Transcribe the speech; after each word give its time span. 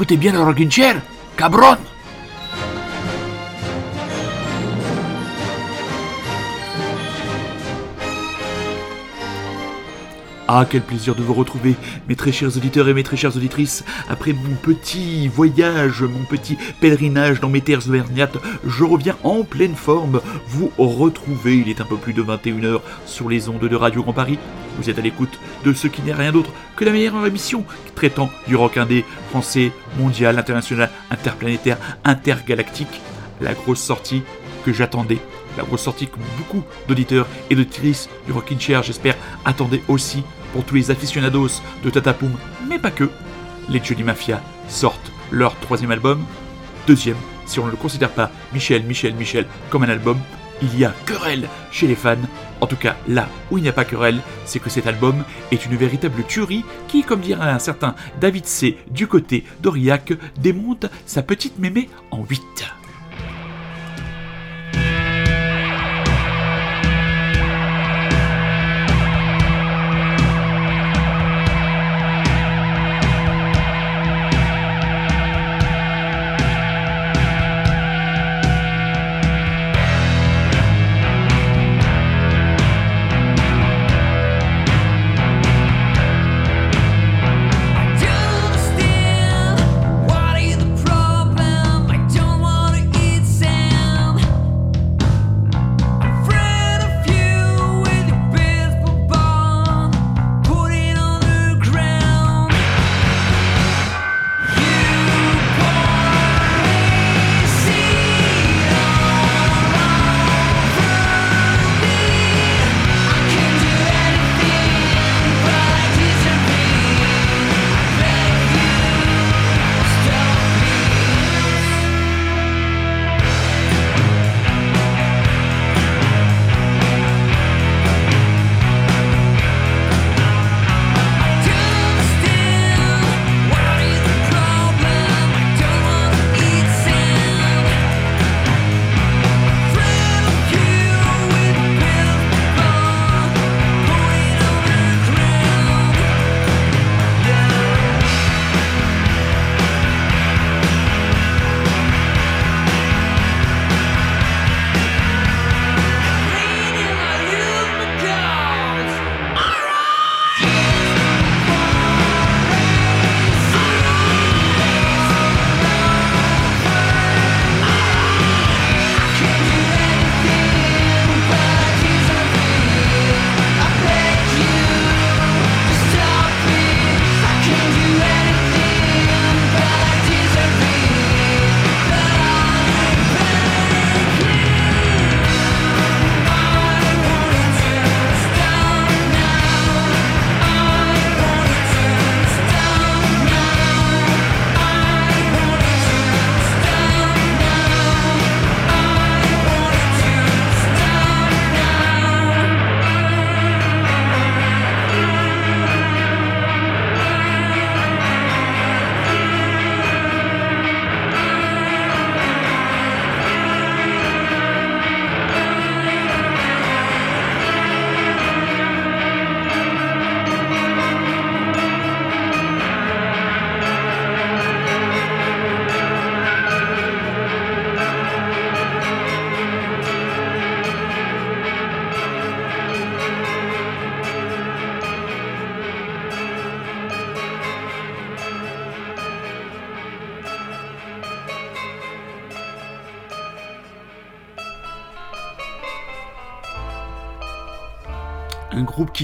Écoutez 0.00 0.16
bien 0.16 0.32
le 0.32 0.40
Rockin' 0.40 0.70
Chair 0.70 1.02
Cabron 1.36 1.76
Ah, 10.48 10.64
quel 10.68 10.80
plaisir 10.80 11.14
de 11.14 11.22
vous 11.22 11.34
retrouver, 11.34 11.74
mes 12.08 12.16
très 12.16 12.32
chers 12.32 12.56
auditeurs 12.56 12.88
et 12.88 12.94
mes 12.94 13.02
très 13.02 13.18
chères 13.18 13.36
auditrices. 13.36 13.84
Après 14.08 14.32
mon 14.32 14.54
petit 14.62 15.28
voyage, 15.28 16.02
mon 16.02 16.24
petit 16.24 16.56
pèlerinage 16.80 17.40
dans 17.40 17.50
mes 17.50 17.60
terres 17.60 17.86
auvergnates, 17.86 18.38
je 18.66 18.84
reviens 18.84 19.18
en 19.22 19.42
pleine 19.42 19.76
forme 19.76 20.22
vous 20.48 20.72
retrouver. 20.78 21.58
Il 21.58 21.68
est 21.68 21.82
un 21.82 21.84
peu 21.84 21.98
plus 21.98 22.14
de 22.14 22.22
21h 22.22 22.80
sur 23.04 23.28
les 23.28 23.50
ondes 23.50 23.68
de 23.68 23.76
Radio 23.76 24.02
Grand 24.02 24.14
Paris. 24.14 24.38
Vous 24.80 24.88
êtes 24.88 24.98
à 24.98 25.02
l'écoute 25.02 25.38
de 25.62 25.74
ce 25.74 25.88
qui 25.88 26.00
n'est 26.00 26.14
rien 26.14 26.32
d'autre 26.32 26.50
que 26.74 26.86
la 26.86 26.92
meilleure 26.92 27.26
émission 27.26 27.66
traitant 27.94 28.30
du 28.48 28.56
rock 28.56 28.78
indé 28.78 29.04
français, 29.28 29.72
mondial, 29.98 30.38
international, 30.38 30.90
interplanétaire, 31.10 31.76
intergalactique. 32.02 33.02
La 33.42 33.52
grosse 33.52 33.80
sortie 33.80 34.22
que 34.64 34.72
j'attendais 34.72 35.18
la 35.58 35.64
grosse 35.64 35.82
sortie 35.82 36.06
que 36.06 36.16
beaucoup 36.38 36.62
d'auditeurs 36.88 37.26
et 37.50 37.54
d'auditrices 37.54 38.08
du 38.24 38.32
Rockin' 38.32 38.58
Chair, 38.58 38.82
j'espère, 38.82 39.16
attendaient 39.44 39.82
aussi 39.88 40.22
pour 40.52 40.64
tous 40.64 40.76
les 40.76 40.90
aficionados 40.90 41.60
de 41.82 41.90
Tatapoum, 41.90 42.32
mais 42.68 42.78
pas 42.78 42.90
que. 42.90 43.10
Les 43.68 43.82
Johnny 43.82 44.04
Mafia 44.04 44.40
sortent 44.68 45.12
leur 45.30 45.54
troisième 45.56 45.90
album, 45.90 46.24
deuxième, 46.86 47.16
si 47.46 47.58
on 47.58 47.66
ne 47.66 47.72
le 47.72 47.76
considère 47.76 48.10
pas 48.10 48.30
Michel, 48.52 48.84
Michel, 48.84 49.14
Michel 49.14 49.46
comme 49.68 49.82
un 49.82 49.88
album, 49.88 50.18
il 50.62 50.78
y 50.78 50.84
a 50.84 50.94
querelle 51.04 51.48
chez 51.70 51.86
les 51.86 51.94
fans. 51.96 52.16
En 52.60 52.66
tout 52.66 52.76
cas, 52.76 52.96
là 53.08 53.28
où 53.50 53.58
il 53.58 53.62
n'y 53.62 53.68
a 53.68 53.72
pas 53.72 53.84
querelle, 53.84 54.20
c'est 54.44 54.58
que 54.58 54.70
cet 54.70 54.86
album 54.86 55.24
est 55.50 55.64
une 55.64 55.76
véritable 55.76 56.24
tuerie 56.24 56.64
qui, 56.88 57.02
comme 57.02 57.20
dirait 57.20 57.48
un 57.48 57.58
certain 57.58 57.94
David 58.20 58.46
C. 58.46 58.76
du 58.90 59.06
côté 59.06 59.44
d'Aurillac, 59.60 60.12
démonte 60.38 60.86
sa 61.06 61.22
petite 61.22 61.58
mémé 61.58 61.88
en 62.10 62.24
8. 62.24 62.40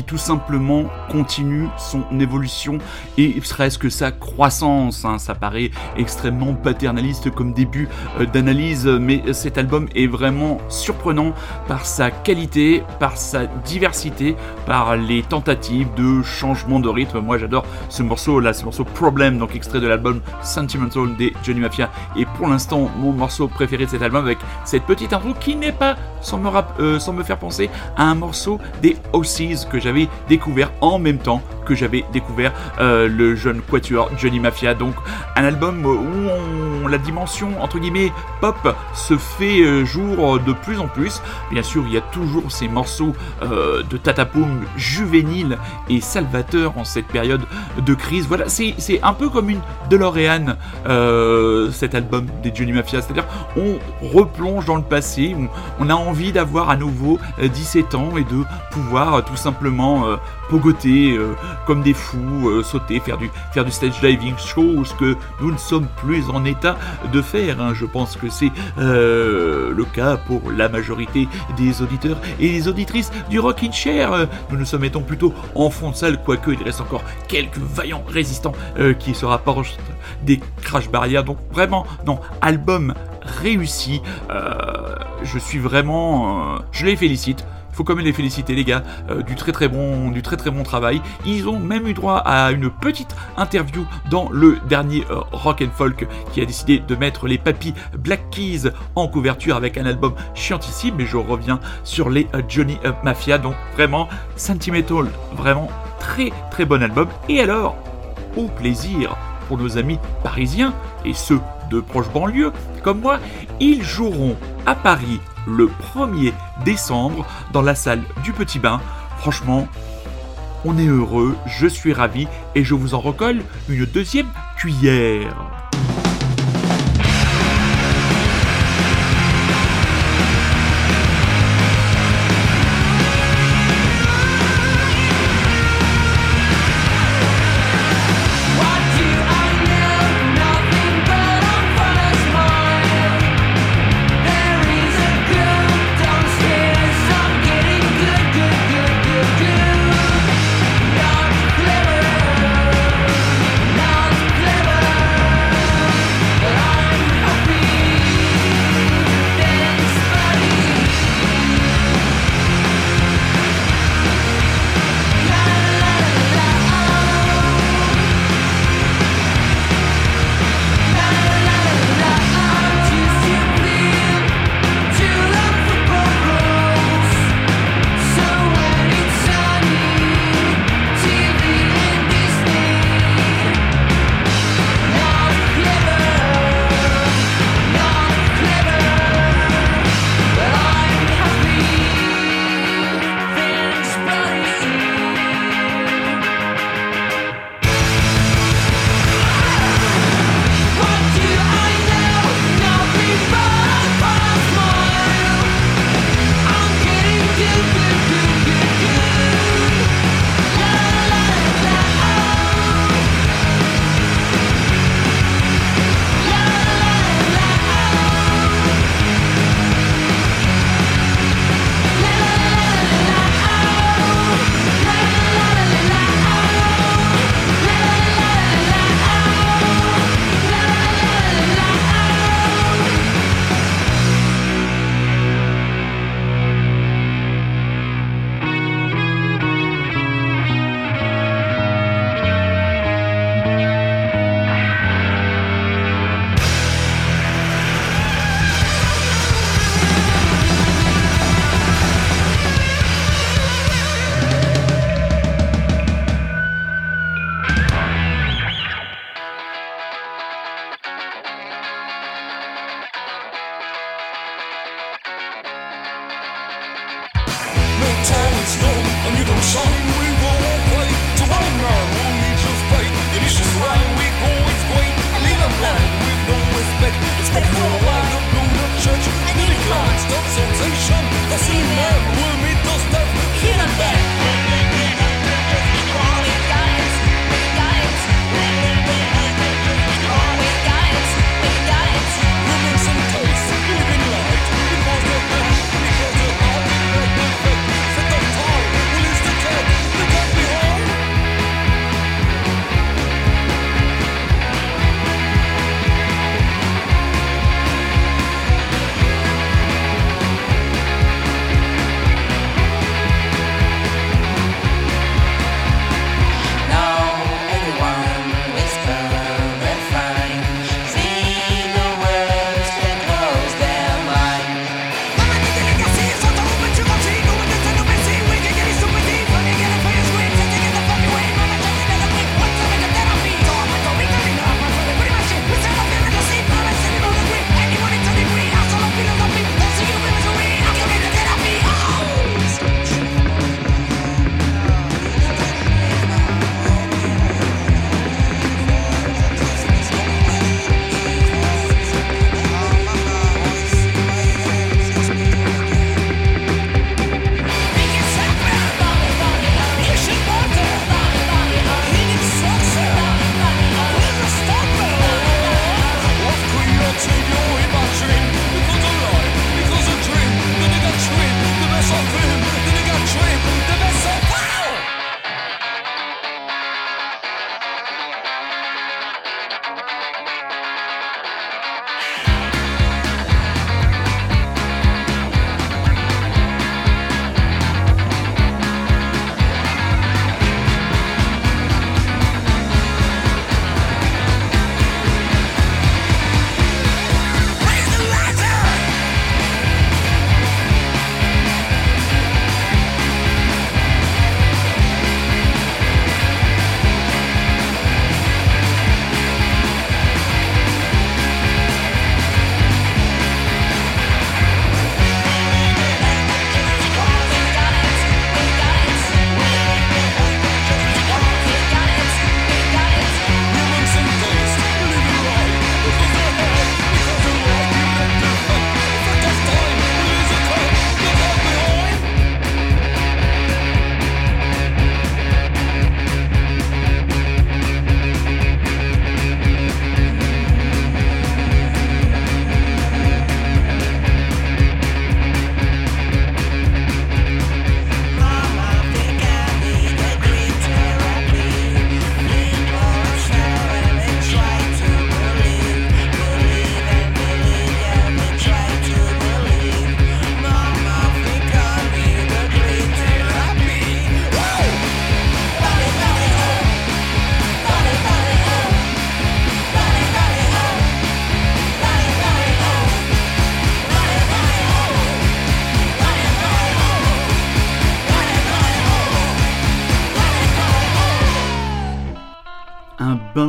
Tout 0.03 0.19
simplement 0.19 0.85
continue 1.11 1.69
son 1.79 2.03
évolution 2.19 2.79
et 3.17 3.41
presque 3.49 3.91
sa 3.91 4.11
croissance. 4.11 5.05
Hein. 5.05 5.19
Ça 5.19 5.35
paraît 5.35 5.71
extrêmement 5.97 6.55
paternaliste 6.55 7.31
comme 7.31 7.53
début 7.53 7.89
euh, 8.21 8.27
d'analyse, 8.27 8.87
mais 8.87 9.23
cet 9.33 9.59
album 9.59 9.89
est 9.95 10.07
vraiment 10.07 10.59
surprenant 10.69 11.33
par 11.69 11.87
sa 11.87 12.11
qualité, 12.11 12.83
par 12.99 13.17
sa 13.17 13.47
diversité, 13.47 14.37
par 14.67 14.97
les 14.97 15.23
tentatives 15.23 15.89
de 15.97 16.23
changement 16.23 16.81
de 16.81 16.89
rythme. 16.89 17.21
Moi 17.21 17.39
j'adore 17.39 17.65
ce 17.89 18.03
morceau 18.03 18.41
là, 18.41 18.53
ce 18.53 18.65
morceau 18.65 18.85
Problem, 18.85 19.39
donc 19.39 19.55
extrait 19.55 19.81
de 19.81 19.87
l'album 19.87 20.21
Sentimental 20.43 21.17
des 21.17 21.33
Johnny 21.45 21.61
Mafia, 21.61 21.91
et 22.17 22.25
pour 22.25 22.49
l'instant 22.49 22.91
mon 22.99 23.13
morceau 23.13 23.49
préféré 23.49 23.87
de 23.87 23.91
cet 23.91 24.03
album 24.03 24.25
avec 24.25 24.39
cette 24.65 24.85
petite 24.85 25.13
intro 25.13 25.35
qui 25.35 25.55
n'est 25.55 25.73
pas 25.73 25.97
sans 26.21 26.39
me, 26.39 26.51
euh, 26.81 26.99
sans 26.99 27.13
me 27.13 27.23
faire 27.23 27.39
penser 27.39 27.71
à 27.97 28.05
un 28.05 28.15
morceau 28.15 28.59
des 28.83 28.97
OC 29.13 29.37
Pixies 29.37 29.67
que 29.71 29.79
j'avais 29.87 30.09
découvert 30.29 30.73
en 30.81 30.99
même 30.99 31.19
temps 31.19 31.41
que 31.65 31.77
j'avais 31.77 32.05
découvert 32.13 32.53
euh, 32.81 33.09
le 33.09 33.37
jeune 33.37 33.61
quatuor 33.61 34.11
Johnny 34.19 34.41
Mafia. 34.41 34.75
Donc 34.75 34.95
un 35.37 35.45
album 35.45 35.85
où 35.85 36.89
la 36.89 36.99
dimension 36.99 37.63
entre 37.63 37.79
guillemets 37.79 38.13
pop 38.41 38.75
se 38.95 39.17
fait 39.17 39.61
euh, 39.61 39.85
jour 39.85 40.41
de 40.41 40.53
plus 40.53 40.81
en 40.81 40.89
plus. 40.89 41.23
Bien 41.53 41.63
sûr, 41.63 41.85
il 41.87 41.95
y 41.95 41.99
a 41.99 42.01
toujours 42.01 42.51
ces 42.51 42.67
morceaux 42.67 43.15
euh, 43.43 43.85
de 43.85 43.97
Tatapoum 43.97 44.65
juvénile 44.77 45.57
et 45.89 46.01
salvateur 46.01 46.77
en 46.77 46.85
cette 46.85 47.07
période 47.07 47.43
de 47.79 47.95
crise. 47.95 48.27
Voilà, 48.27 48.47
c'est 48.49 49.03
un 49.05 49.13
peu 49.13 49.29
comme 49.29 49.51
une 49.51 49.61
DeLorean 49.89 50.57
cet 51.73 51.95
album 51.95 52.27
des 52.43 52.53
Johnny 52.53 52.73
Mafia. 52.73 53.03
C'est-à-dire 53.03 53.27
on 53.57 53.79
replonge 54.09 54.65
dans 54.65 54.77
le 54.77 54.83
passé, 54.83 55.37
on, 55.39 55.49
on 55.85 55.91
a 55.91 55.95
envie 55.95 56.33
d'avoir 56.33 56.71
à 56.71 56.77
nouveau 56.77 57.19
17 57.41 57.95
ans 57.95 58.17
et 58.17 58.25
de 58.25 58.43
pouvoir 58.71 59.25
tout 59.25 59.37
simplement 59.37 59.76
pogoter 60.49 61.19
comme 61.67 61.83
des 61.83 61.93
fous, 61.93 62.49
euh, 62.49 62.63
sauter, 62.63 63.01
faire 63.01 63.19
du, 63.19 63.31
faire 63.53 63.65
du 63.65 63.71
stage 63.71 64.01
diving, 64.01 64.37
chose 64.39 64.95
que 64.99 65.17
nous 65.41 65.51
ne 65.51 65.59
sommes 65.59 65.89
plus 65.97 66.31
en 66.31 66.45
état 66.45 66.77
de 67.13 67.21
faire. 67.21 67.61
Hein. 67.61 67.75
Je 67.75 67.85
pense 67.85 68.17
que 68.17 68.31
c'est 68.31 68.53
euh, 68.79 69.73
le 69.75 69.85
cas 69.85 70.17
pour 70.17 70.51
la 70.51 70.69
majorité 70.69 71.29
des 71.57 71.83
auditeurs 71.83 72.17
et 72.39 72.51
des 72.51 72.69
auditrices 72.69 73.13
du 73.29 73.41
Rockin' 73.41 73.73
Chair. 73.73 74.29
Nous 74.51 74.57
nous 74.57 74.65
sommes 74.65 74.83
mettons 74.83 75.03
plutôt 75.03 75.35
en 75.55 75.69
fond 75.71 75.91
de 75.91 75.97
salle, 75.97 76.23
quoique 76.23 76.51
il 76.51 76.63
reste 76.63 76.81
encore 76.81 77.03
quelques 77.29 77.59
vaillants 77.59 78.05
résistants 78.09 78.53
euh, 78.79 78.95
qui 78.95 79.15
se 79.15 79.27
rapprochent 79.27 79.77
des 80.23 80.41
crash 80.63 80.89
barrières. 80.89 81.25
Donc 81.25 81.39
vraiment, 81.53 81.85
non, 82.07 82.21
album 82.41 82.95
réussi. 83.43 84.01
je 85.25 85.39
suis 85.39 85.59
vraiment... 85.59 86.59
je 86.71 86.87
les 86.87 86.95
félicite 86.95 87.45
faut 87.77 87.85
quand 87.85 87.95
même 87.95 88.07
les 88.07 88.13
féliciter 88.15 88.55
les 88.55 88.65
gars 88.65 88.83
euh, 89.11 89.23
du 89.23 89.35
très 89.35 89.53
très 89.53 89.69
bon 89.69 90.11
du 90.11 90.23
très 90.23 90.37
bon 90.51 90.63
travail. 90.63 91.03
Ils 91.27 91.47
ont 91.49 91.59
même 91.59 91.87
eu 91.87 91.93
droit 91.93 92.17
à 92.17 92.51
une 92.51 92.71
petite 92.71 93.15
interview 93.37 93.87
dans 94.11 94.31
le 94.31 94.59
dernier 94.69 95.05
euh, 95.11 95.21
Rock 95.33 95.63
and 95.63 95.77
Folk 95.77 96.07
qui 96.33 96.41
a 96.41 96.47
décidé 96.47 96.79
de 96.79 96.97
mettre 96.97 97.27
les 97.27 97.37
papis 97.37 97.75
Black 97.99 98.31
Keys 98.31 98.71
en 98.95 99.09
couverture 99.09 99.57
avec 99.57 99.77
un 99.77 99.85
album 99.85 100.15
chiantissime. 100.35 100.95
Mais 100.97 101.07
je 101.07 101.19
reviens 101.19 101.61
sur 101.85 102.09
les 102.09 102.27
euh, 102.35 102.43
Johnny 102.49 102.79
Mafia. 103.05 103.37
Donc 103.37 103.55
vraiment 103.75 104.09
Sentimental 104.37 105.07
vraiment 105.35 105.69
très 106.01 106.33
très 106.51 106.65
bon 106.65 106.83
album. 106.83 107.09
Et 107.29 107.41
alors 107.41 107.77
au 108.37 108.49
plaisir 108.49 109.17
pour 109.49 109.59
nos 109.59 109.77
amis 109.77 109.99
parisiens 110.23 110.75
et 111.05 111.13
ceux 111.13 111.41
de 111.71 111.81
proches 111.81 112.11
banlieues 112.11 112.53
comme 112.83 113.01
moi, 113.01 113.19
ils 113.61 113.83
joueront 113.83 114.37
à 114.65 114.75
Paris 114.75 115.21
le 115.47 115.69
1er 115.95 116.33
décembre 116.65 117.27
dans 117.53 117.63
la 117.63 117.75
salle 117.75 118.03
du 118.23 118.33
Petit 118.33 118.59
Bain. 118.59 118.81
Franchement, 119.19 119.69
on 120.65 120.79
est 120.79 120.87
heureux, 120.87 121.37
je 121.47 121.67
suis 121.67 121.93
ravi 121.93 122.27
et 122.55 122.65
je 122.65 122.75
vous 122.75 122.95
en 122.95 123.01
recolle 123.01 123.43
une 123.69 123.87
deuxième 123.87 124.27
cuillère. 124.57 125.56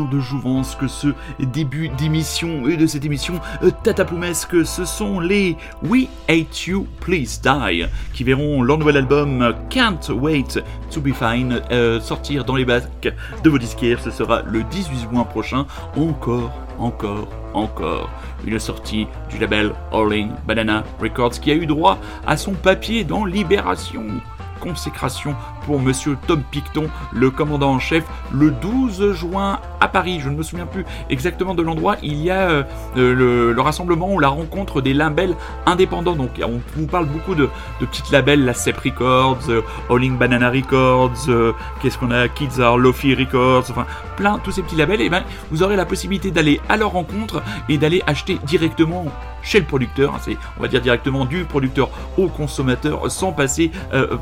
De 0.05 0.19
jouvence 0.19 0.75
que 0.75 0.87
ce 0.87 1.07
début 1.39 1.89
d'émission 1.89 2.67
et 2.67 2.77
de 2.77 2.85
cette 2.85 3.05
émission 3.05 3.35
euh, 3.63 3.71
tatapoumesque, 3.83 4.65
ce 4.65 4.85
sont 4.85 5.19
les 5.19 5.57
We 5.83 6.07
Hate 6.29 6.67
You 6.67 6.87
Please 6.99 7.41
Die 7.43 7.85
qui 8.13 8.23
verront 8.23 8.61
leur 8.63 8.77
nouvel 8.77 8.97
album 8.97 9.53
Can't 9.69 10.09
Wait 10.09 10.61
to 10.91 11.01
Be 11.01 11.13
Fine 11.13 11.61
euh, 11.71 11.99
sortir 11.99 12.45
dans 12.45 12.55
les 12.55 12.65
bacs 12.65 13.13
de 13.43 13.49
vos 13.49 13.57
disquaires. 13.57 13.99
Ce 14.01 14.11
sera 14.11 14.41
le 14.43 14.63
18 14.63 15.09
juin 15.11 15.23
prochain. 15.23 15.65
Encore, 15.95 16.51
encore, 16.77 17.27
encore 17.53 18.09
une 18.45 18.59
sortie 18.59 19.07
du 19.29 19.37
label 19.39 19.73
All 19.91 20.29
Banana 20.45 20.83
Records 21.01 21.39
qui 21.39 21.51
a 21.51 21.55
eu 21.55 21.65
droit 21.65 21.97
à 22.25 22.37
son 22.37 22.53
papier 22.53 23.03
dans 23.03 23.25
Libération 23.25 24.05
consécration 24.57 25.35
pour 25.65 25.79
Monsieur 25.79 26.17
Tom 26.27 26.41
Picton, 26.51 26.89
le 27.11 27.29
commandant 27.29 27.71
en 27.71 27.79
chef, 27.79 28.03
le 28.31 28.51
12 28.51 29.13
juin 29.13 29.59
à 29.79 29.87
Paris. 29.87 30.19
Je 30.21 30.29
ne 30.29 30.35
me 30.35 30.43
souviens 30.43 30.65
plus 30.65 30.85
exactement 31.09 31.55
de 31.55 31.61
l'endroit. 31.61 31.97
Il 32.01 32.21
y 32.21 32.31
a 32.31 32.49
euh, 32.49 32.63
le, 32.95 33.61
rassemblement 33.61 34.13
ou 34.13 34.19
la 34.19 34.29
rencontre 34.29 34.81
des 34.81 34.93
labels 34.93 35.35
indépendants. 35.65 36.15
Donc 36.15 36.41
on 36.43 36.59
vous 36.75 36.87
parle 36.87 37.07
beaucoup 37.07 37.35
de, 37.35 37.49
petites 37.79 38.11
labels, 38.11 38.45
la 38.45 38.53
CEP 38.53 38.77
Records, 38.77 39.49
euh, 39.49 39.61
Alling 39.89 40.17
Banana 40.17 40.49
Records, 40.49 41.29
euh, 41.29 41.53
qu'est-ce 41.81 41.97
qu'on 41.97 42.11
a, 42.11 42.27
Kids 42.27 42.61
Are 42.61 42.77
Lofi 42.77 43.13
Records, 43.13 43.65
enfin 43.69 43.85
plein, 44.15 44.39
tous 44.39 44.51
ces 44.51 44.63
petits 44.63 44.75
labels. 44.75 45.01
Et 45.01 45.09
ben 45.09 45.23
vous 45.51 45.63
aurez 45.63 45.75
la 45.75 45.85
possibilité 45.85 46.31
d'aller 46.31 46.61
à 46.69 46.77
leur 46.77 46.91
rencontre 46.91 47.43
et 47.69 47.77
d'aller 47.77 48.01
acheter 48.07 48.39
directement 48.45 49.05
chez 49.47 49.59
le 49.59 49.65
producteur, 49.65 50.13
hein, 50.13 50.19
c'est 50.21 50.37
on 50.57 50.61
va 50.61 50.67
dire 50.67 50.81
directement 50.81 51.25
du 51.25 51.45
producteur 51.45 51.89
au 52.17 52.27
consommateur 52.27 53.09
sans 53.11 53.31
passer 53.31 53.71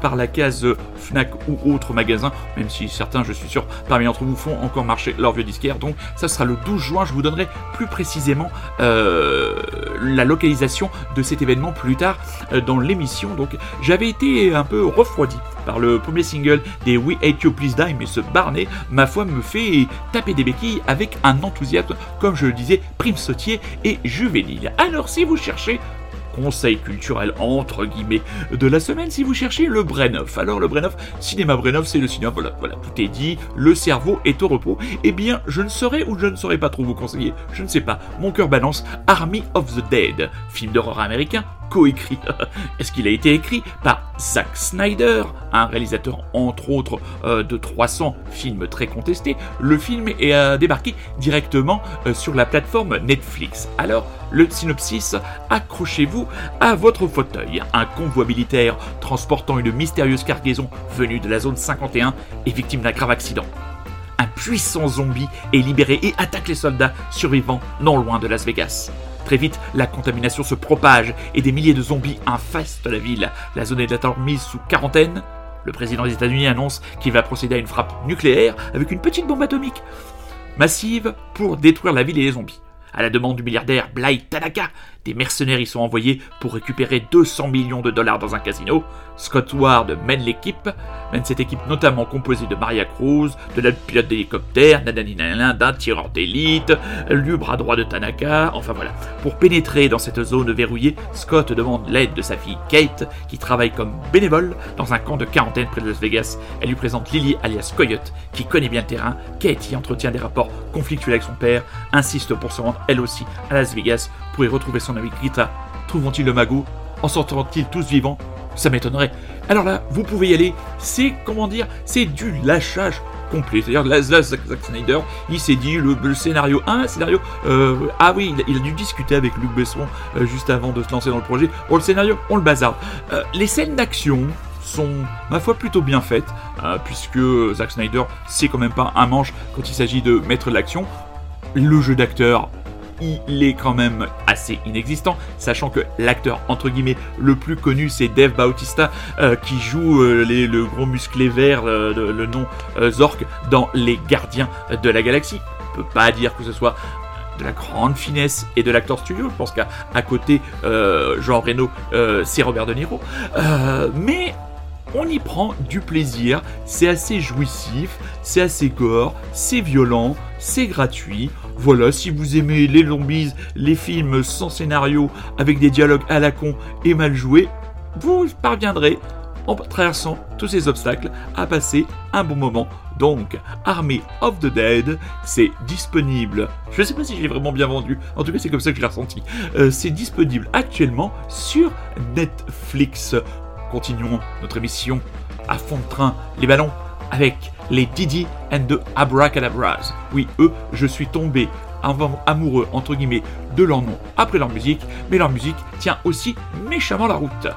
par 0.02 0.16
la 0.16 0.28
case 0.28 0.66
Fnac 0.98 1.32
ou 1.48 1.74
autre 1.74 1.94
magasin, 1.94 2.32
même 2.58 2.70
si 2.70 2.90
certains, 2.90 3.24
je 3.24 3.34
suis 3.34 3.50
sûr, 3.50 3.66
parmi 3.88 4.06
d'entre 4.06 4.24
vous 4.24 4.36
font 4.36 4.58
encore 4.62 4.86
marcher 4.86 5.16
leur 5.18 5.34
vieux 5.34 5.44
disquaire. 5.44 5.78
Donc 5.78 5.96
ça 6.16 6.28
sera 6.28 6.46
le 6.46 6.58
12 6.66 6.82
juin, 6.82 7.06
je 7.06 7.14
vous 7.14 7.22
donnerai 7.22 7.48
plus 7.74 7.88
précisément 7.88 8.50
euh, 8.80 9.56
la 10.02 10.26
localisation 10.26 10.90
de 11.16 11.24
cet 11.24 11.42
événement 11.42 11.72
plus 11.72 11.96
tard 11.96 12.18
euh, 12.54 12.62
dans 12.62 12.80
l'émission. 12.80 13.34
Donc 13.36 13.50
j'avais 13.82 14.10
été 14.10 14.54
un 14.54 14.64
peu 14.64 14.86
refroidi 14.86 15.38
par 15.66 15.80
le 15.80 16.00
premier 16.00 16.24
single 16.24 16.62
des 16.86 16.98
We 16.98 17.18
Hate 17.24 17.44
You 17.44 17.52
Please 17.52 17.76
Die, 17.76 17.96
mais 17.98 18.06
ce 18.06 18.20
Barney, 18.20 18.68
ma 18.92 19.08
foi, 19.08 19.26
me 19.26 19.42
fait 19.42 19.88
taper 20.12 20.34
des 20.34 20.44
béquilles 20.44 20.82
avec 20.88 21.18
un 21.24 21.42
enthousiasme, 21.44 21.96
comme 22.20 22.36
je 22.36 22.46
le 22.46 22.54
disais, 22.54 22.82
prime 22.98 23.18
sautier 23.18 23.60
et 23.84 24.00
juvénile. 24.04 24.74
Alors 24.78 25.10
si 25.10 25.24
vous 25.24 25.38
cherchez 25.38 25.80
conseil 26.36 26.78
culturel 26.78 27.34
entre 27.40 27.86
guillemets 27.86 28.22
de 28.52 28.68
la 28.68 28.80
semaine 28.80 29.10
si 29.10 29.24
vous 29.24 29.34
cherchez 29.34 29.68
le 29.68 29.84
Brenov. 29.84 30.38
Alors 30.38 30.60
le 30.60 30.68
Brenov, 30.68 30.96
cinéma 31.20 31.56
Brenov, 31.56 31.86
c'est 31.86 32.00
le 32.00 32.08
cinéma, 32.08 32.32
voilà, 32.34 32.52
voilà, 32.60 32.76
tout 32.76 33.02
est 33.02 33.08
dit, 33.08 33.38
le 33.56 33.74
cerveau 33.74 34.20
est 34.26 34.42
au 34.44 34.48
repos. 34.48 34.78
Eh 35.04 35.12
bien, 35.12 35.42
je 35.48 35.62
ne 35.62 35.70
saurais 35.70 36.04
ou 36.04 36.18
je 36.20 36.28
ne 36.28 36.36
saurais 36.36 36.58
pas 36.58 36.70
trop 36.70 36.84
vous 36.84 36.96
conseiller, 36.96 37.34
je 37.54 37.64
ne 37.64 37.68
sais 37.68 37.82
pas, 37.82 38.00
mon 38.20 38.32
cœur 38.32 38.50
balance, 38.50 38.84
Army 39.08 39.44
of 39.54 39.74
the 39.76 39.90
Dead, 39.90 40.30
film 40.50 40.72
d'horreur 40.74 41.00
américain, 41.00 41.46
coécrit. 41.70 42.20
Est-ce 42.80 42.92
qu'il 42.92 43.08
a 43.08 43.12
été 43.12 43.34
écrit 43.34 43.64
par 43.84 44.02
Zack 44.20 44.48
Snyder, 44.54 45.24
un 45.52 45.66
réalisateur 45.66 46.20
entre 46.34 46.70
autres 46.70 47.00
euh, 47.24 47.44
de 47.44 47.58
300 47.58 48.16
films 48.32 48.68
très 48.68 48.88
contestés 48.88 49.36
Le 49.60 49.78
film 49.78 50.08
est 50.08 50.34
euh, 50.34 50.58
débarqué 50.58 50.96
directement 51.20 51.82
euh, 52.06 52.14
sur 52.14 52.34
la 52.34 52.46
plateforme 52.46 52.98
Netflix. 52.98 53.68
Alors, 53.78 54.06
le 54.32 54.50
synopsis, 54.50 55.16
accrochez-vous 55.50 56.28
à 56.60 56.76
votre 56.76 57.08
fauteuil. 57.08 57.62
Un 57.74 57.86
convoi 57.86 58.26
militaire 58.26 58.78
transportant 59.02 59.60
une 59.60 59.72
mystérieuse 59.72 60.24
cargaison 60.24 60.70
venue 60.96 61.20
de 61.20 61.30
la 61.30 61.40
zone 61.40 61.58
51 61.58 62.14
est 62.46 62.52
victime 62.52 62.82
d'un 62.82 62.92
grave 62.92 63.12
accident. 63.12 63.46
Un 64.18 64.28
puissant 64.28 64.88
zombie 64.88 65.28
est 65.54 65.58
libéré 65.58 66.00
et 66.02 66.14
attaque 66.18 66.48
les 66.48 66.56
soldats 66.56 66.94
survivants 67.12 67.60
non 67.82 67.98
loin 67.98 68.20
de 68.20 68.28
Las 68.28 68.46
Vegas. 68.46 68.92
Très 69.26 69.38
vite, 69.38 69.60
la 69.74 69.88
contamination 69.88 70.44
se 70.44 70.56
propage 70.56 71.14
et 71.34 71.42
des 71.42 71.52
milliers 71.52 71.74
de 71.74 71.82
zombies 71.82 72.20
infestent 72.28 72.86
la 72.86 73.00
ville. 73.00 73.32
La 73.56 73.66
zone 73.66 73.80
est 73.80 73.92
alors 73.92 74.20
mise 74.20 74.42
sous 74.42 74.60
quarantaine. 74.70 75.24
Le 75.66 75.72
président 75.72 76.04
des 76.04 76.14
États-Unis 76.14 76.48
annonce 76.48 76.82
qu'il 77.00 77.12
va 77.12 77.24
procéder 77.24 77.56
à 77.56 77.58
une 77.58 77.66
frappe 77.66 77.94
nucléaire 78.08 78.56
avec 78.74 78.92
une 78.92 79.02
petite 79.02 79.26
bombe 79.26 79.42
atomique 79.42 79.82
massive 80.58 81.16
pour 81.34 81.58
détruire 81.58 81.94
la 81.94 82.04
ville 82.04 82.20
et 82.20 82.24
les 82.24 82.32
zombies. 82.34 82.62
À 82.94 83.02
la 83.02 83.10
demande 83.10 83.36
du 83.36 83.44
milliardaire 83.44 83.90
Bly 83.94 84.22
Tanaka, 84.30 84.70
des 85.06 85.14
mercenaires 85.14 85.60
y 85.60 85.66
sont 85.66 85.80
envoyés 85.80 86.20
pour 86.40 86.54
récupérer 86.56 87.06
200 87.12 87.48
millions 87.48 87.82
de 87.82 87.92
dollars 87.92 88.20
dans 88.20 88.36
un 88.36 88.40
casino. 88.40 88.84
Scott 89.18 89.54
Ward 89.54 89.98
mène 90.06 90.22
l'équipe, 90.22 90.70
mène 91.14 91.24
cette 91.24 91.40
équipe 91.40 91.60
notamment 91.70 92.06
composée 92.06 92.48
de 92.48 92.56
Maria 92.56 92.84
Cruz, 92.84 93.30
de 93.56 93.62
la 93.62 93.72
pilote 93.72 94.08
d'hélicoptère, 94.08 94.84
d'un 94.84 95.74
tireur 95.74 96.10
d'élite, 96.10 96.74
du 97.10 97.38
bras 97.38 97.56
droit 97.56 97.76
de 97.76 97.84
Tanaka, 97.84 98.52
enfin 98.54 98.74
voilà. 98.74 98.92
Pour 99.22 99.38
pénétrer 99.38 99.88
dans 99.88 100.00
cette 100.00 100.22
zone 100.22 100.52
verrouillée, 100.52 100.96
Scott 101.14 101.54
demande 101.54 101.88
l'aide 101.88 102.14
de 102.14 102.22
sa 102.22 102.36
fille 102.36 102.58
Kate, 102.68 103.08
qui 103.30 103.38
travaille 103.38 103.72
comme 103.72 103.94
bénévole 104.12 104.56
dans 104.76 104.94
un 104.94 105.00
camp 105.00 105.18
de 105.18 105.26
quarantaine 105.26 105.68
près 105.68 105.82
de 105.82 105.88
Las 105.88 106.00
Vegas. 106.00 106.38
Elle 106.60 106.70
lui 106.70 106.76
présente 106.76 107.12
Lily 107.12 107.38
alias 107.44 107.74
Coyote, 107.78 108.12
qui 108.34 108.44
connaît 108.44 108.70
bien 108.70 108.82
le 108.82 108.88
terrain. 108.88 109.18
Kate 109.40 109.72
y 109.72 109.76
entretient 109.76 110.12
des 110.12 110.20
rapports 110.20 110.50
conflictuels 110.74 111.14
avec 111.14 111.24
son 111.24 111.36
père, 111.36 111.64
insiste 111.94 112.34
pour 112.34 112.52
se 112.52 112.62
rendre 112.62 112.82
elle 112.88 113.00
aussi 113.00 113.24
à 113.50 113.54
Las 113.54 113.74
Vegas 113.74 114.10
pour 114.36 114.46
retrouver 114.52 114.80
son 114.80 114.96
ami 114.98 115.10
Rita. 115.22 115.50
Trouveront-ils 115.88 116.26
le 116.26 116.34
magot? 116.34 116.66
En 117.02 117.08
sortiront-ils 117.08 117.66
tous 117.66 117.88
vivants? 117.88 118.18
Ça 118.56 118.70
m'étonnerait. 118.70 119.12
Alors 119.50 119.64
là, 119.64 119.84
vous 119.90 120.04
pouvez 120.04 120.30
y 120.30 120.34
aller. 120.34 120.54
C'est, 120.78 121.14
comment 121.26 121.48
dire, 121.48 121.68
c'est 121.86 122.06
du 122.06 122.34
lâchage 122.44 123.02
complet. 123.32 123.62
C'est-à-dire, 123.62 124.02
Zack 124.02 124.40
Snyder, 124.64 125.00
il 125.30 125.40
s'est 125.40 125.56
dit, 125.56 125.78
le, 125.78 126.14
scénario 126.14 126.62
1, 126.68 126.88
scénario... 126.88 127.20
Euh, 127.46 127.76
ah 128.00 128.14
oui, 128.16 128.34
il, 128.48 128.56
a 128.56 128.60
dû 128.60 128.72
discuter 128.72 129.16
avec 129.16 129.36
Luc 129.38 129.54
Besson 129.56 129.88
euh, 130.18 130.26
juste 130.26 130.50
avant 130.50 130.72
de 130.72 130.84
se 130.84 130.92
lancer 130.92 131.10
dans 131.10 131.18
le 131.18 131.24
projet. 131.24 131.50
Bon, 131.70 131.76
le 131.76 131.82
scénario, 131.82 132.18
on 132.30 132.38
le 132.38 132.42
bazarde. 132.42 132.76
Euh, 133.14 133.24
les 133.34 133.48
scènes 133.48 133.76
d'action 133.76 134.28
sont, 134.62 134.90
ma 135.30 135.40
foi, 135.40 135.54
plutôt 135.54 135.82
bien 135.82 136.02
faites, 136.02 136.26
puisque 136.86 137.20
Zack 137.54 137.72
Snyder, 137.72 138.04
c'est 138.28 138.48
quand 138.48 138.58
même 138.58 138.74
pas 138.74 138.94
un 138.96 139.06
manche 139.06 139.32
quand 139.56 139.70
il 139.70 139.74
s'agit 139.74 140.02
de 140.02 140.20
mettre 140.28 140.50
de 140.50 140.56
l'action. 140.56 140.86
Le 141.54 141.82
jeu 141.82 141.96
d'acteur, 141.96 142.50
il 143.02 143.44
est 143.44 143.54
quand 143.54 143.74
même 143.74 144.08
assez 144.28 144.60
inexistant, 144.66 145.18
sachant 145.38 145.70
que 145.70 145.82
l'acteur 145.98 146.40
entre 146.48 146.70
guillemets 146.70 146.98
le 147.18 147.36
plus 147.36 147.56
connu 147.56 147.90
c'est 147.90 148.08
Dave 148.08 148.34
Bautista 148.34 148.92
euh, 149.20 149.36
qui 149.36 149.60
joue 149.60 150.02
euh, 150.02 150.26
le 150.26 150.66
gros 150.66 150.86
musclé 150.86 151.30
vert, 151.30 151.64
euh, 151.66 151.94
le 151.94 152.26
nom 152.26 152.46
Zork 152.90 153.26
dans 153.50 153.70
Les 153.74 154.00
Gardiens 154.08 154.50
de 154.82 154.90
la 154.90 155.02
Galaxie. 155.02 155.40
On 155.74 155.78
peut 155.78 155.90
pas 155.94 156.12
dire 156.12 156.36
que 156.36 156.44
ce 156.44 156.52
soit 156.52 156.76
de 157.40 157.44
la 157.44 157.52
grande 157.52 157.96
finesse 157.96 158.48
et 158.56 158.64
de 158.64 158.72
l'acteur 158.72 159.00
studio. 159.00 159.30
Je 159.30 159.36
pense 159.36 159.52
qu'à 159.52 159.68
côté, 160.02 160.42
Jean 160.64 161.42
Reno, 161.42 161.70
c'est 162.24 162.44
Robert 162.44 162.66
De 162.66 162.74
Niro. 162.74 163.02
mais 163.94 164.34
on 164.94 165.08
y 165.08 165.20
prend 165.20 165.54
du 165.70 165.82
plaisir, 165.82 166.42
c'est 166.66 166.88
assez 166.88 167.20
jouissif, 167.20 167.98
c'est 168.22 168.42
assez 168.42 168.70
gore, 168.70 169.14
c'est 169.34 169.60
violent, 169.60 170.16
c'est 170.40 170.68
gratuit. 170.68 171.30
Voilà, 171.58 171.92
si 171.92 172.10
vous 172.10 172.38
aimez 172.38 172.68
les 172.68 172.86
zombies, 172.86 173.34
les 173.56 173.76
films 173.76 174.24
sans 174.24 174.50
scénario, 174.50 175.10
avec 175.38 175.60
des 175.60 175.70
dialogues 175.70 176.04
à 176.10 176.20
la 176.20 176.32
con 176.32 176.56
et 176.84 176.94
mal 176.94 177.16
joués, 177.16 177.48
vous 178.00 178.28
parviendrez, 178.42 179.00
en 179.48 179.56
traversant 179.56 180.18
tous 180.38 180.48
ces 180.48 180.68
obstacles, 180.68 181.12
à 181.36 181.48
passer 181.48 181.86
un 182.14 182.24
bon 182.24 182.36
moment. 182.36 182.68
Donc, 183.00 183.38
Army 183.66 184.02
of 184.22 184.40
the 184.40 184.48
Dead, 184.48 184.98
c'est 185.24 185.52
disponible. 185.68 186.50
Je 186.72 186.82
ne 186.82 186.86
sais 186.86 186.94
pas 186.94 187.04
si 187.04 187.16
je 187.18 187.22
l'ai 187.22 187.28
vraiment 187.28 187.52
bien 187.52 187.68
vendu, 187.68 188.00
en 188.16 188.24
tout 188.24 188.32
cas 188.32 188.40
c'est 188.40 188.50
comme 188.50 188.60
ça 188.60 188.72
que 188.72 188.78
je 188.78 188.82
l'ai 188.82 188.88
ressenti. 188.88 189.22
Euh, 189.56 189.72
c'est 189.72 189.90
disponible 189.90 190.48
actuellement 190.54 191.14
sur 191.28 191.72
Netflix. 192.16 193.16
Continuons 193.72 194.20
notre 194.42 194.58
émission 194.58 195.02
à 195.48 195.58
fond 195.58 195.78
de 195.78 195.90
train, 195.90 196.16
les 196.40 196.48
ballons 196.48 196.72
avec 197.12 197.52
les 197.72 197.86
Didi 197.86 198.28
and 198.52 198.68
the 198.68 198.80
Abracadabras. 198.96 199.94
Oui, 200.14 200.28
eux, 200.40 200.52
je 200.74 200.86
suis 200.86 201.08
tombé 201.08 201.50
amoureux, 202.26 202.68
entre 202.74 202.96
guillemets, 202.96 203.24
de 203.56 203.64
leur 203.64 203.82
nom 203.82 203.98
après 204.18 204.40
leur 204.40 204.50
musique, 204.50 204.82
mais 205.10 205.18
leur 205.18 205.30
musique 205.30 205.56
tient 205.80 205.98
aussi 206.04 206.36
méchamment 206.68 207.08
la 207.08 207.16
route. 207.16 207.48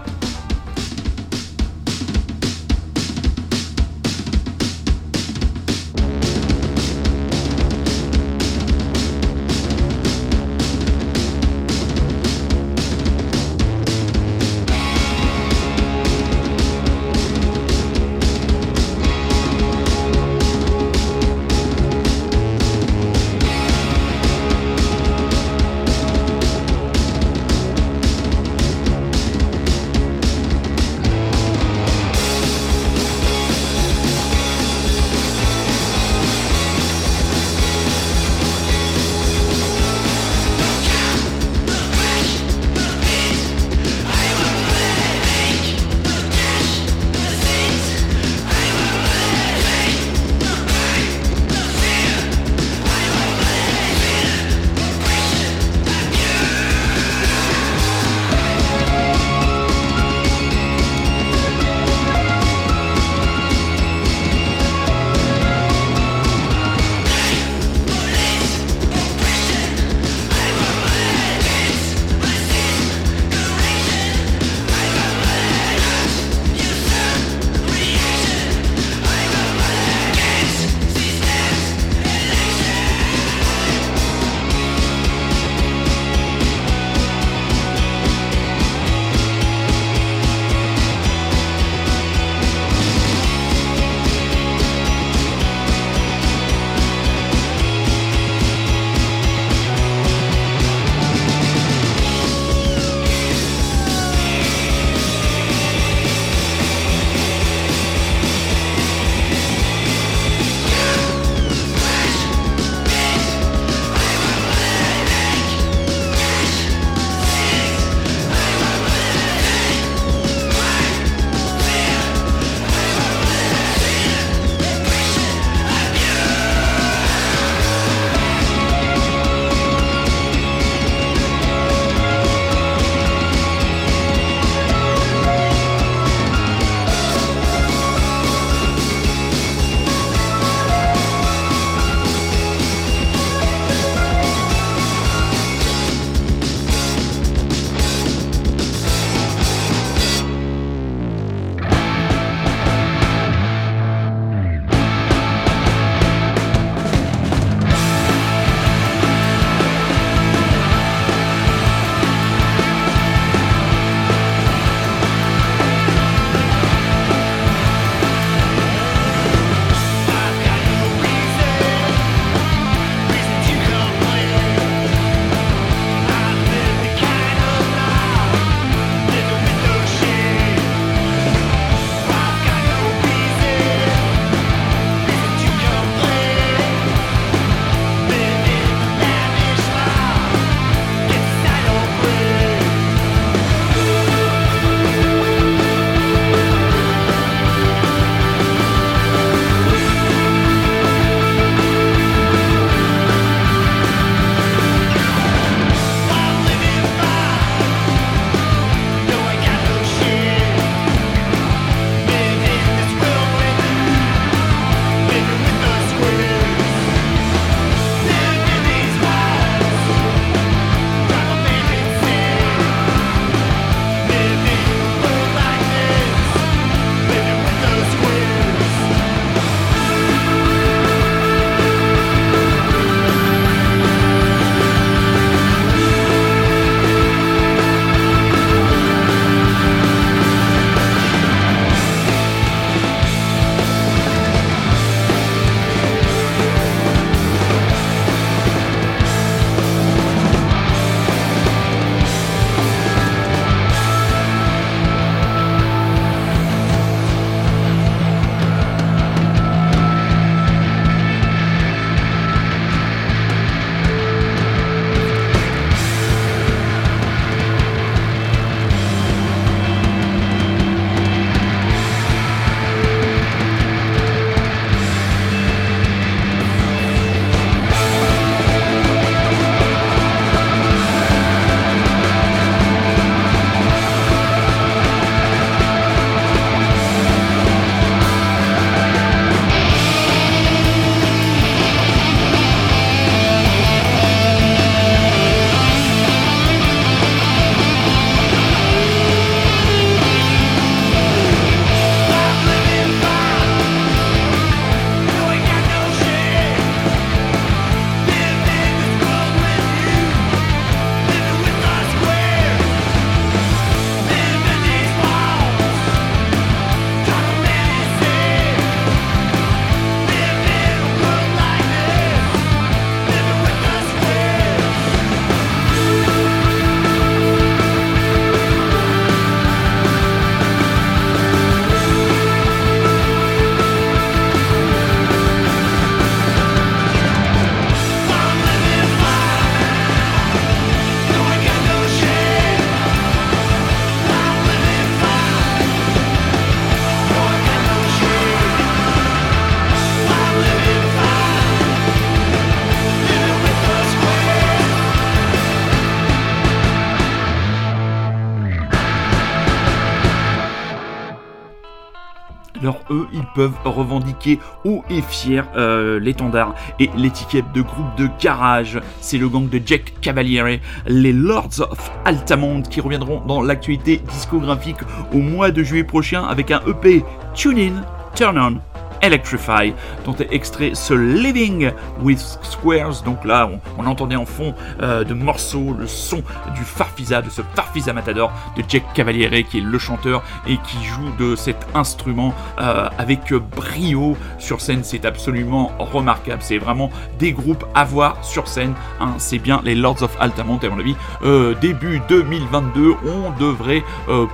Ils 363.12 363.26
peuvent 363.34 363.56
revendiquer 363.64 364.38
haut 364.64 364.82
et 364.90 365.02
fier 365.02 365.46
euh, 365.56 365.98
l'étendard 366.00 366.54
et 366.78 366.90
l'étiquette 366.96 367.52
de 367.52 367.62
groupe 367.62 367.96
de 367.96 368.08
garage. 368.20 368.80
C'est 369.00 369.18
le 369.18 369.28
gang 369.28 369.48
de 369.48 369.60
Jack 369.64 369.94
Cavaliere, 370.00 370.60
les 370.86 371.12
Lords 371.12 371.60
of 371.60 371.90
Altamont, 372.04 372.62
qui 372.62 372.80
reviendront 372.80 373.20
dans 373.26 373.42
l'actualité 373.42 374.00
discographique 374.12 374.78
au 375.12 375.18
mois 375.18 375.50
de 375.50 375.62
juillet 375.62 375.84
prochain 375.84 376.24
avec 376.24 376.50
un 376.50 376.60
EP 376.66 377.04
Tune 377.34 377.58
In, 377.58 377.82
Turn 378.14 378.38
On 378.38 378.67
Electrify, 379.02 379.72
dont 380.04 380.14
est 380.14 380.32
extrait 380.32 380.72
ce 380.74 380.94
Living 380.94 381.70
with 382.02 382.18
Squares. 382.42 383.02
Donc 383.04 383.24
là, 383.24 383.50
on, 383.78 383.86
entendait 383.86 384.16
en 384.16 384.26
fond 384.26 384.54
euh, 384.82 385.04
de 385.04 385.14
morceaux 385.14 385.74
le 385.78 385.86
son 385.86 386.22
du 386.54 386.62
Farfisa, 386.62 387.22
de 387.22 387.30
ce 387.30 387.42
Farfisa 387.54 387.92
Matador 387.92 388.32
de 388.56 388.62
Jack 388.68 388.92
Cavaliere, 388.92 389.44
qui 389.44 389.58
est 389.58 389.62
le 389.62 389.78
chanteur 389.78 390.22
et 390.46 390.56
qui 390.58 390.84
joue 390.84 391.10
de 391.18 391.36
cet 391.36 391.56
instrument 391.74 392.34
euh, 392.60 392.88
avec 392.98 393.32
brio 393.32 394.16
sur 394.38 394.60
scène. 394.60 394.80
C'est 394.82 395.04
absolument 395.04 395.72
remarquable. 395.78 396.42
C'est 396.42 396.58
vraiment 396.58 396.90
des 397.18 397.32
groupes 397.32 397.64
à 397.74 397.84
voir 397.84 398.22
sur 398.24 398.48
scène. 398.48 398.74
Hein. 399.00 399.14
C'est 399.18 399.38
bien 399.38 399.60
les 399.64 399.74
Lords 399.74 400.02
of 400.02 400.16
Altamont, 400.20 400.58
à 400.58 400.68
mon 400.68 400.78
avis. 400.78 400.96
Euh, 401.22 401.54
début 401.54 402.00
2022, 402.08 402.94
on 403.06 403.30
devrait 403.38 403.82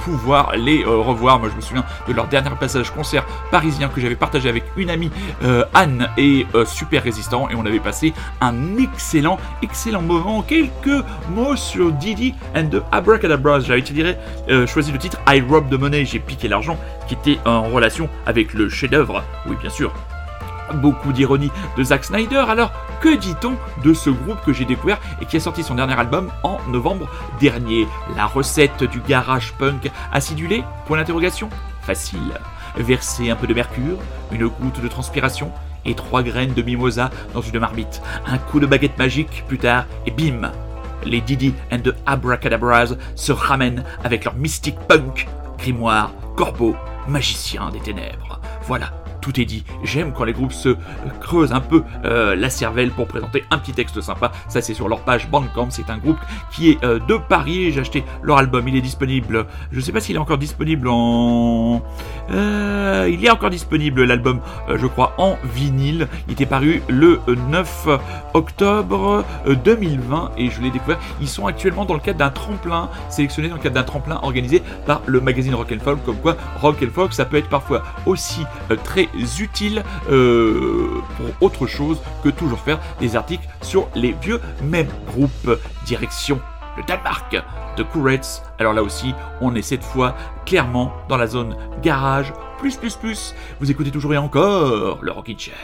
pouvoir 0.01 0.57
les 0.57 0.85
revoir. 0.85 1.39
Moi, 1.39 1.49
je 1.51 1.57
me 1.57 1.61
souviens 1.61 1.85
de 2.09 2.13
leur 2.13 2.27
dernier 2.27 2.51
passage 2.59 2.91
concert 2.91 3.25
parisien 3.51 3.89
que 3.89 4.01
j'avais 4.01 4.17
partagé 4.17 4.49
avec 4.49 4.54
avec 4.55 4.65
une 4.77 4.89
amie 4.89 5.11
euh, 5.43 5.65
Anne 5.75 6.09
et 6.17 6.47
euh, 6.55 6.65
super 6.65 7.03
résistant 7.03 7.49
et 7.51 7.57
on 7.57 7.67
avait 7.67 7.81
passé 7.81 8.15
un 8.41 8.77
excellent 8.79 9.39
excellent 9.63 10.03
moment. 10.03 10.43
Quelques 10.43 11.05
mots 11.31 11.57
sur 11.57 11.91
Didi 11.91 12.35
and 12.55 12.67
the 12.67 12.83
Abracadabras. 12.93 13.61
J'avais 13.61 13.83
euh, 14.49 14.67
choisi 14.67 14.93
le 14.93 14.99
titre 14.99 15.19
I 15.29 15.41
Rob 15.41 15.69
the 15.71 15.79
Money. 15.79 16.05
J'ai 16.05 16.21
piqué 16.21 16.47
l'argent 16.47 16.79
qui 17.09 17.15
était 17.15 17.39
en 17.45 17.65
relation 17.65 18.09
avec 18.27 18.55
le 18.55 18.69
chef 18.69 18.91
d'œuvre 18.91 19.25
oui 19.47 19.57
bien 19.61 19.71
sûr. 19.71 19.93
Beaucoup 20.75 21.13
d'ironie 21.13 21.51
de 21.77 21.83
Zack 21.83 22.05
Snyder. 22.05 22.45
Alors, 22.49 22.73
que 23.01 23.15
dit-on 23.15 23.55
de 23.85 23.93
ce 23.93 24.09
groupe 24.09 24.39
que 24.47 24.53
j'ai 24.53 24.65
découvert 24.65 24.99
et 25.21 25.27
qui 25.27 25.37
a 25.37 25.41
sorti 25.41 25.63
son 25.63 25.75
dernier 25.75 25.93
album 25.93 26.31
en 26.43 26.59
novembre 26.69 27.07
dernier? 27.39 27.87
La 28.17 28.25
recette 28.25 28.83
du 28.85 29.01
garage 29.01 29.53
punk 29.59 29.91
acidulé 30.11 30.65
Point 30.87 30.97
d'interrogation. 30.97 31.51
Facile 31.83 32.41
verser 32.77 33.31
un 33.31 33.37
peu 33.37 33.47
de 33.47 33.55
mercure, 33.55 33.99
une 34.33 34.47
goutte 34.49 34.83
de 34.83 34.89
transpiration 34.89 35.53
et 35.85 35.95
trois 35.95 36.23
graines 36.23 36.55
de 36.55 36.63
mimosa 36.63 37.11
dans 37.35 37.41
une 37.41 37.59
marmite. 37.59 38.03
Un 38.27 38.39
coup 38.39 38.61
de 38.61 38.67
baguette 38.67 38.99
magique 38.99 39.45
plus 39.47 39.59
tard 39.59 39.85
et 40.07 40.11
bim 40.11 40.51
Les 41.05 41.21
Didi 41.21 41.55
and 41.71 41.81
the 41.81 41.95
Abracadabras 42.07 42.95
se 43.15 43.33
ramènent 43.33 43.85
avec 44.03 44.25
leur 44.25 44.35
mystique 44.35 44.79
punk, 44.89 45.29
grimoire, 45.59 46.13
corbeau, 46.37 46.75
magicien 47.07 47.71
des 47.71 47.81
ténèbres. 47.81 48.41
Voilà 48.63 49.04
tout 49.25 49.41
est 49.41 49.47
dit. 49.47 49.65
J'aime 49.83 50.13
quand 50.13 50.25
les 50.25 50.35
groupes 50.35 50.53
se 50.53 50.77
creusent 51.19 51.55
un 51.55 51.61
peu 51.61 51.83
euh, 52.05 52.37
la 52.37 52.51
cervelle 52.51 52.91
pour 52.91 53.07
présenter 53.07 53.43
un 53.51 53.57
petit 53.57 53.73
texte 53.73 54.03
sympa. 54.03 54.31
Ça, 54.49 54.61
c'est 54.61 54.75
sur 54.75 54.87
leur 54.87 55.01
page 55.01 55.31
Bandcamp. 55.31 55.71
C'est 55.71 55.89
un 55.89 55.97
groupe 55.97 56.19
qui 56.53 56.71
est 56.71 56.85
euh, 56.85 56.99
de 56.99 57.17
Paris. 57.17 57.73
J'ai 57.73 57.81
acheté 57.81 58.05
leur 58.23 58.37
album. 58.37 58.69
Il 58.69 58.77
est 58.77 58.83
disponible. 58.83 59.47
Je 59.73 59.79
ne 59.79 59.81
sais 59.81 59.93
pas 59.93 60.01
s'il 60.01 60.17
est 60.17 60.19
encore 60.19 60.37
disponible 60.37 60.89
en. 60.89 61.83
Euh, 62.33 63.09
il 63.11 63.25
est 63.25 63.31
encore 63.31 63.49
disponible 63.49 64.05
l'album, 64.05 64.41
je 64.75 64.87
crois, 64.87 65.15
en 65.17 65.39
vinyle. 65.43 66.07
Il 66.27 66.35
était 66.35 66.45
paru 66.45 66.83
le 66.89 67.21
9 67.49 67.89
octobre 68.35 69.25
2020 69.47 70.33
et 70.37 70.51
je 70.51 70.61
l'ai 70.61 70.71
découvert. 70.71 70.99
Ils 71.23 71.29
sont 71.29 71.47
actuellement 71.47 71.87
dans 71.87 71.95
le 71.95 72.01
cadre 72.01 72.19
d'un 72.19 72.31
tremplin 72.31 72.91
sélectionné 73.09 73.49
dans 73.49 73.57
le 73.57 73.63
cadre 73.63 73.75
d'un 73.75 73.85
tremplin 73.85 74.21
organisé 74.23 74.63
par 74.87 75.01
le 75.07 75.21
magazine 75.21 75.55
Rock 75.55 75.73
and 75.73 75.83
Folk. 75.83 76.05
Comme 76.05 76.17
quoi, 76.17 76.37
Rock 76.61 76.77
and 76.83 76.93
Folk, 76.93 77.15
ça 77.15 77.25
peut 77.25 77.39
être 77.39 77.49
parfois 77.49 77.83
aussi 78.07 78.43
très 78.85 79.09
utile 79.41 79.83
euh, 80.11 81.01
pour 81.17 81.47
autre 81.47 81.67
chose 81.67 82.01
que 82.23 82.29
toujours 82.29 82.61
faire 82.61 82.81
des 83.01 83.17
articles 83.17 83.47
sur 83.63 83.89
les 83.95 84.13
vieux 84.13 84.41
mêmes 84.63 84.91
groupes. 85.07 85.59
Direction 85.85 86.41
le 86.77 86.83
Danemark 86.83 87.37
de 87.77 87.83
Couretz. 87.83 88.43
Alors 88.59 88.73
là 88.73 88.83
aussi, 88.83 89.15
on 89.41 89.55
est 89.55 89.63
cette 89.63 89.85
fois 89.85 90.17
clairement 90.45 90.93
dans 91.09 91.17
la 91.17 91.27
zone 91.27 91.57
garage, 91.83 92.33
plus 92.59 92.77
plus 92.77 92.97
plus. 92.97 93.35
Vous 93.61 93.71
écoutez 93.71 93.91
toujours 93.91 94.15
et 94.15 94.19
encore 94.19 94.99
le 95.03 95.13
Rockin' 95.13 95.39
Chair. 95.39 95.55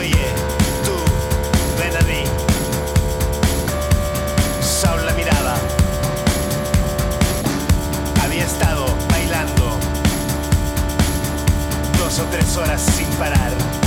Oye, 0.00 0.12
tú, 0.82 0.94
ven 1.78 1.94
a 1.94 2.00
mí. 2.06 2.24
Saul 4.62 5.04
la 5.04 5.12
mirada. 5.12 5.56
Había 8.24 8.46
estado 8.46 8.86
bailando 9.10 9.78
dos 11.98 12.18
o 12.18 12.24
tres 12.30 12.56
horas 12.56 12.80
sin 12.80 13.08
parar. 13.18 13.79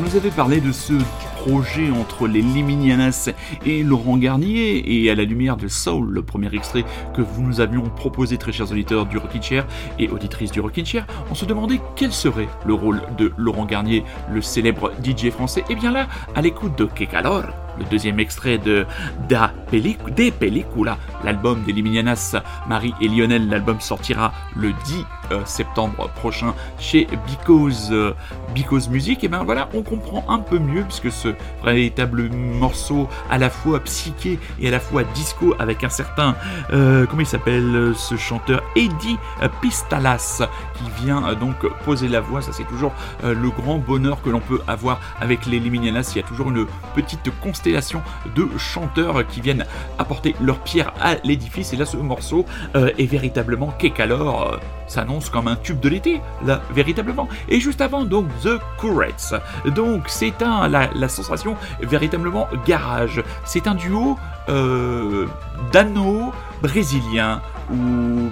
Vous 0.00 0.16
avez 0.16 0.30
parlé 0.30 0.60
de 0.60 0.72
ce 0.72 0.94
projet 1.36 1.90
entre 1.90 2.26
les 2.26 2.40
Liminianas 2.40 3.30
et 3.66 3.82
Laurent 3.82 4.16
Garnier, 4.16 5.04
et 5.04 5.10
à 5.10 5.14
la 5.14 5.24
lumière 5.24 5.56
de 5.56 5.68
Soul, 5.68 6.08
le 6.10 6.22
premier 6.22 6.54
extrait 6.54 6.84
que 7.14 7.20
vous 7.20 7.42
nous 7.42 7.60
avions 7.60 7.82
proposé, 7.82 8.38
très 8.38 8.52
chers 8.52 8.70
auditeurs 8.72 9.06
du 9.06 9.18
Rockin' 9.18 9.42
Chair 9.42 9.66
et 9.98 10.08
auditrices 10.08 10.50
du 10.50 10.60
Rockin' 10.60 10.86
Chair, 10.86 11.06
on 11.30 11.34
se 11.34 11.44
demandait 11.44 11.80
quel 11.94 12.12
serait 12.12 12.48
le 12.64 12.72
rôle 12.72 13.02
de 13.18 13.32
Laurent 13.36 13.66
Garnier, 13.66 14.02
le 14.32 14.40
célèbre 14.40 14.92
DJ 15.04 15.30
français. 15.30 15.60
Et 15.60 15.72
eh 15.72 15.74
bien 15.74 15.92
là, 15.92 16.08
à 16.34 16.40
l'écoute 16.40 16.76
de 16.78 16.86
Kekalor, 16.86 17.44
le 17.78 17.84
deuxième 17.84 18.20
extrait 18.20 18.58
de 18.58 18.86
Da 19.28 19.52
Pellicula, 19.70 20.12
Pellicula, 20.38 20.98
l'album 21.24 21.62
des 21.64 21.72
Liminianas, 21.72 22.36
Marie 22.68 22.94
et 23.00 23.08
Lionel, 23.08 23.48
l'album 23.48 23.80
sortira 23.80 24.32
le 24.56 24.72
10 24.84 25.04
euh, 25.30 25.40
septembre 25.44 26.10
prochain 26.14 26.54
chez 26.78 27.06
Because, 27.26 27.88
euh, 27.90 28.14
Because 28.54 28.88
Music, 28.88 29.24
et 29.24 29.28
ben 29.28 29.44
voilà, 29.44 29.68
on 29.74 29.82
comprend 29.82 30.24
un 30.28 30.38
peu 30.38 30.58
mieux 30.58 30.82
puisque 30.82 31.10
ce 31.10 31.28
véritable 31.64 32.28
morceau 32.30 33.08
à 33.30 33.38
la 33.38 33.48
fois 33.48 33.80
psyché 33.80 34.38
et 34.60 34.68
à 34.68 34.70
la 34.70 34.80
fois 34.80 35.04
disco 35.04 35.54
avec 35.58 35.84
un 35.84 35.88
certain, 35.88 36.34
euh, 36.72 37.06
comment 37.06 37.22
il 37.22 37.26
s'appelle 37.26 37.92
ce 37.96 38.16
chanteur 38.16 38.62
Eddie 38.76 39.18
Pistalas 39.60 40.42
qui 40.74 41.04
vient 41.04 41.32
donc 41.34 41.66
poser 41.84 42.08
la 42.08 42.20
voix, 42.20 42.42
ça 42.42 42.52
c'est 42.52 42.64
toujours 42.64 42.92
le 43.22 43.50
grand 43.50 43.78
bonheur 43.78 44.20
que 44.22 44.30
l'on 44.30 44.40
peut 44.40 44.60
avoir 44.66 45.00
avec 45.20 45.46
les 45.46 45.58
Liminianas, 45.58 46.12
il 46.14 46.20
y 46.20 46.24
a 46.24 46.26
toujours 46.26 46.50
une 46.50 46.66
petite 46.94 47.30
constance 47.40 47.61
de 47.64 48.48
chanteurs 48.58 49.26
qui 49.26 49.40
viennent 49.40 49.64
apporter 49.98 50.34
leur 50.40 50.58
pierre 50.60 50.92
à 51.00 51.14
l'édifice. 51.24 51.72
Et 51.72 51.76
là, 51.76 51.86
ce 51.86 51.96
morceau 51.96 52.44
euh, 52.74 52.90
est 52.98 53.06
véritablement 53.06 53.72
Kekalor. 53.78 54.52
Euh, 54.52 54.56
s'annonce 54.86 55.30
comme 55.30 55.48
un 55.48 55.56
tube 55.56 55.80
de 55.80 55.88
l'été, 55.88 56.20
là, 56.44 56.60
véritablement. 56.74 57.28
Et 57.48 57.60
juste 57.60 57.80
avant, 57.80 58.04
donc, 58.04 58.26
The 58.42 58.60
Courettes. 58.78 59.34
Donc, 59.74 60.04
c'est 60.06 60.42
un, 60.42 60.68
la, 60.68 61.08
sensation 61.08 61.56
véritablement 61.80 62.46
garage. 62.66 63.22
C'est 63.44 63.66
un 63.66 63.74
duo 63.74 64.18
euh, 64.48 65.26
dano-brésilien 65.72 67.40
ou 67.70 68.28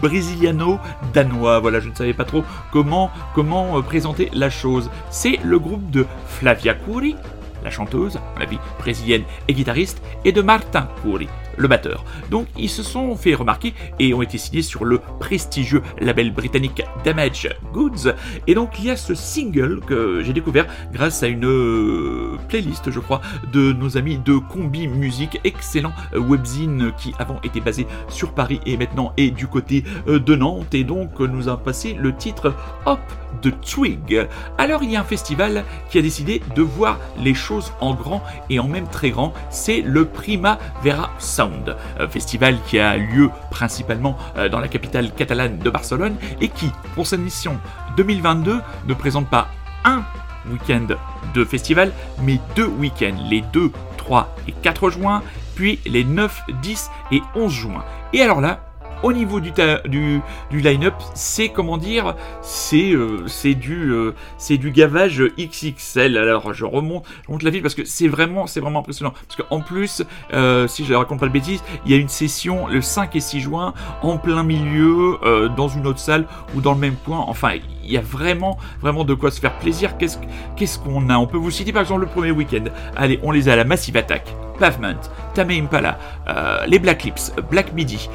brésiliano-danois. 0.00 1.60
Voilà, 1.60 1.80
je 1.80 1.88
ne 1.88 1.94
savais 1.94 2.14
pas 2.14 2.24
trop 2.24 2.44
comment, 2.72 3.10
comment 3.34 3.78
euh, 3.78 3.82
présenter 3.82 4.30
la 4.32 4.50
chose. 4.50 4.90
C'est 5.10 5.38
le 5.44 5.58
groupe 5.58 5.90
de 5.90 6.06
Flavia 6.26 6.74
Curi, 6.74 7.16
la 7.62 7.70
chanteuse, 7.70 8.18
la 8.38 8.46
vie 8.46 8.58
brésilienne 8.78 9.24
et 9.48 9.54
guitariste, 9.54 10.02
et 10.24 10.32
de 10.32 10.42
Martin 10.42 10.88
Curi, 11.02 11.28
le 11.62 11.68
batteur. 11.68 12.04
Donc 12.30 12.46
ils 12.58 12.68
se 12.68 12.82
sont 12.82 13.16
fait 13.16 13.34
remarquer 13.34 13.72
et 13.98 14.12
ont 14.12 14.20
été 14.20 14.36
signés 14.36 14.62
sur 14.62 14.84
le 14.84 15.00
prestigieux 15.20 15.82
label 16.00 16.32
britannique 16.32 16.82
Damage 17.04 17.48
Goods. 17.72 18.12
Et 18.46 18.54
donc 18.54 18.78
il 18.78 18.86
y 18.86 18.90
a 18.90 18.96
ce 18.96 19.14
single 19.14 19.80
que 19.86 20.22
j'ai 20.22 20.32
découvert 20.32 20.66
grâce 20.92 21.22
à 21.22 21.28
une 21.28 21.46
euh, 21.46 22.36
playlist, 22.48 22.90
je 22.90 23.00
crois, 23.00 23.20
de 23.52 23.72
nos 23.72 23.96
amis 23.96 24.18
de 24.18 24.36
Combi 24.36 24.88
Music, 24.88 25.40
excellent 25.44 25.92
euh, 26.14 26.18
webzine 26.18 26.92
qui 26.98 27.14
avant 27.18 27.40
était 27.44 27.60
basé 27.60 27.86
sur 28.08 28.32
Paris 28.32 28.60
et 28.66 28.76
maintenant 28.76 29.12
est 29.16 29.30
du 29.30 29.46
côté 29.46 29.84
euh, 30.08 30.18
de 30.18 30.34
Nantes. 30.34 30.74
Et 30.74 30.84
donc 30.84 31.18
nous 31.20 31.48
a 31.48 31.56
passé 31.56 31.96
le 31.98 32.14
titre 32.14 32.54
Hop 32.86 33.00
de 33.42 33.50
Twig. 33.50 34.26
Alors 34.58 34.82
il 34.82 34.90
y 34.90 34.96
a 34.96 35.00
un 35.00 35.04
festival 35.04 35.64
qui 35.88 35.98
a 35.98 36.02
décidé 36.02 36.42
de 36.54 36.62
voir 36.62 36.98
les 37.18 37.34
choses 37.34 37.72
en 37.80 37.94
grand 37.94 38.22
et 38.50 38.58
en 38.58 38.68
même 38.68 38.88
très 38.88 39.10
grand, 39.10 39.32
c'est 39.50 39.80
le 39.80 40.04
Prima 40.04 40.58
Vera 40.82 41.10
Sound, 41.18 41.51
festival 42.10 42.56
qui 42.66 42.78
a 42.78 42.96
lieu 42.96 43.30
principalement 43.50 44.16
euh, 44.36 44.48
dans 44.48 44.60
la 44.60 44.68
capitale 44.68 45.12
catalane 45.12 45.58
de 45.58 45.70
Barcelone 45.70 46.16
et 46.40 46.48
qui, 46.48 46.70
pour 46.94 47.06
cette 47.06 47.20
mission 47.20 47.58
2022, 47.96 48.60
ne 48.86 48.94
présente 48.94 49.28
pas 49.28 49.48
un 49.84 50.04
week-end 50.50 50.86
de 51.34 51.44
festival, 51.44 51.92
mais 52.22 52.38
deux 52.56 52.66
week-ends, 52.66 53.16
les 53.30 53.42
2, 53.52 53.70
3 53.96 54.34
et 54.48 54.52
4 54.52 54.90
juin, 54.90 55.22
puis 55.54 55.80
les 55.86 56.04
9, 56.04 56.42
10 56.62 56.90
et 57.12 57.22
11 57.34 57.52
juin. 57.52 57.84
Et 58.12 58.22
alors 58.22 58.40
là, 58.40 58.60
au 59.02 59.12
niveau 59.12 59.40
du, 59.40 59.52
du, 59.86 60.20
du 60.50 60.60
line-up, 60.60 60.94
c'est 61.14 61.48
comment 61.48 61.76
dire, 61.76 62.14
c'est 62.42 62.92
euh, 62.92 63.26
c'est 63.26 63.54
du 63.54 63.90
euh, 63.90 64.14
c'est 64.38 64.58
du 64.58 64.70
gavage 64.70 65.22
XXL. 65.38 66.16
Alors 66.16 66.52
je 66.52 66.64
remonte, 66.64 67.04
remonte 67.26 67.42
la 67.42 67.50
ville 67.50 67.62
parce 67.62 67.74
que 67.74 67.84
c'est 67.84 68.08
vraiment 68.08 68.46
c'est 68.46 68.60
vraiment 68.60 68.80
impressionnant. 68.80 69.12
Parce 69.28 69.48
qu'en 69.48 69.60
plus, 69.60 70.02
euh, 70.32 70.68
si 70.68 70.84
je 70.84 70.94
raconte 70.94 71.20
pas 71.20 71.26
le 71.26 71.32
bêtise, 71.32 71.62
il 71.84 71.90
y 71.90 71.94
a 71.94 71.98
une 71.98 72.08
session 72.08 72.66
le 72.66 72.80
5 72.80 73.16
et 73.16 73.20
6 73.20 73.40
juin 73.40 73.74
en 74.02 74.18
plein 74.18 74.42
milieu 74.42 75.18
dans 75.56 75.68
une 75.68 75.86
autre 75.86 75.98
salle 75.98 76.26
ou 76.54 76.60
dans 76.60 76.74
le 76.74 76.80
même 76.80 76.94
point. 76.94 77.24
Enfin, 77.26 77.52
il 77.84 77.90
y 77.90 77.96
a 77.96 78.00
vraiment 78.00 78.58
vraiment 78.80 79.04
de 79.04 79.14
quoi 79.14 79.30
se 79.30 79.40
faire 79.40 79.56
plaisir. 79.58 79.96
Qu'est-ce 79.98 80.18
qu'est-ce 80.56 80.78
qu'on 80.78 81.08
a? 81.10 81.16
On 81.16 81.26
peut 81.26 81.38
vous 81.38 81.50
citer 81.50 81.72
par 81.72 81.82
exemple 81.82 82.02
le 82.02 82.06
premier 82.06 82.30
week-end. 82.30 82.64
Allez, 82.96 83.18
on 83.22 83.30
les 83.30 83.48
a 83.48 83.56
la 83.56 83.64
Massive 83.64 83.96
Attack. 83.96 84.34
Pavement, 84.58 85.00
Tame 85.34 85.50
Impala, 85.50 85.98
les 86.68 86.78
Black 86.78 87.02
Lips, 87.02 87.32
Black 87.50 87.72
Midi, 87.72 88.08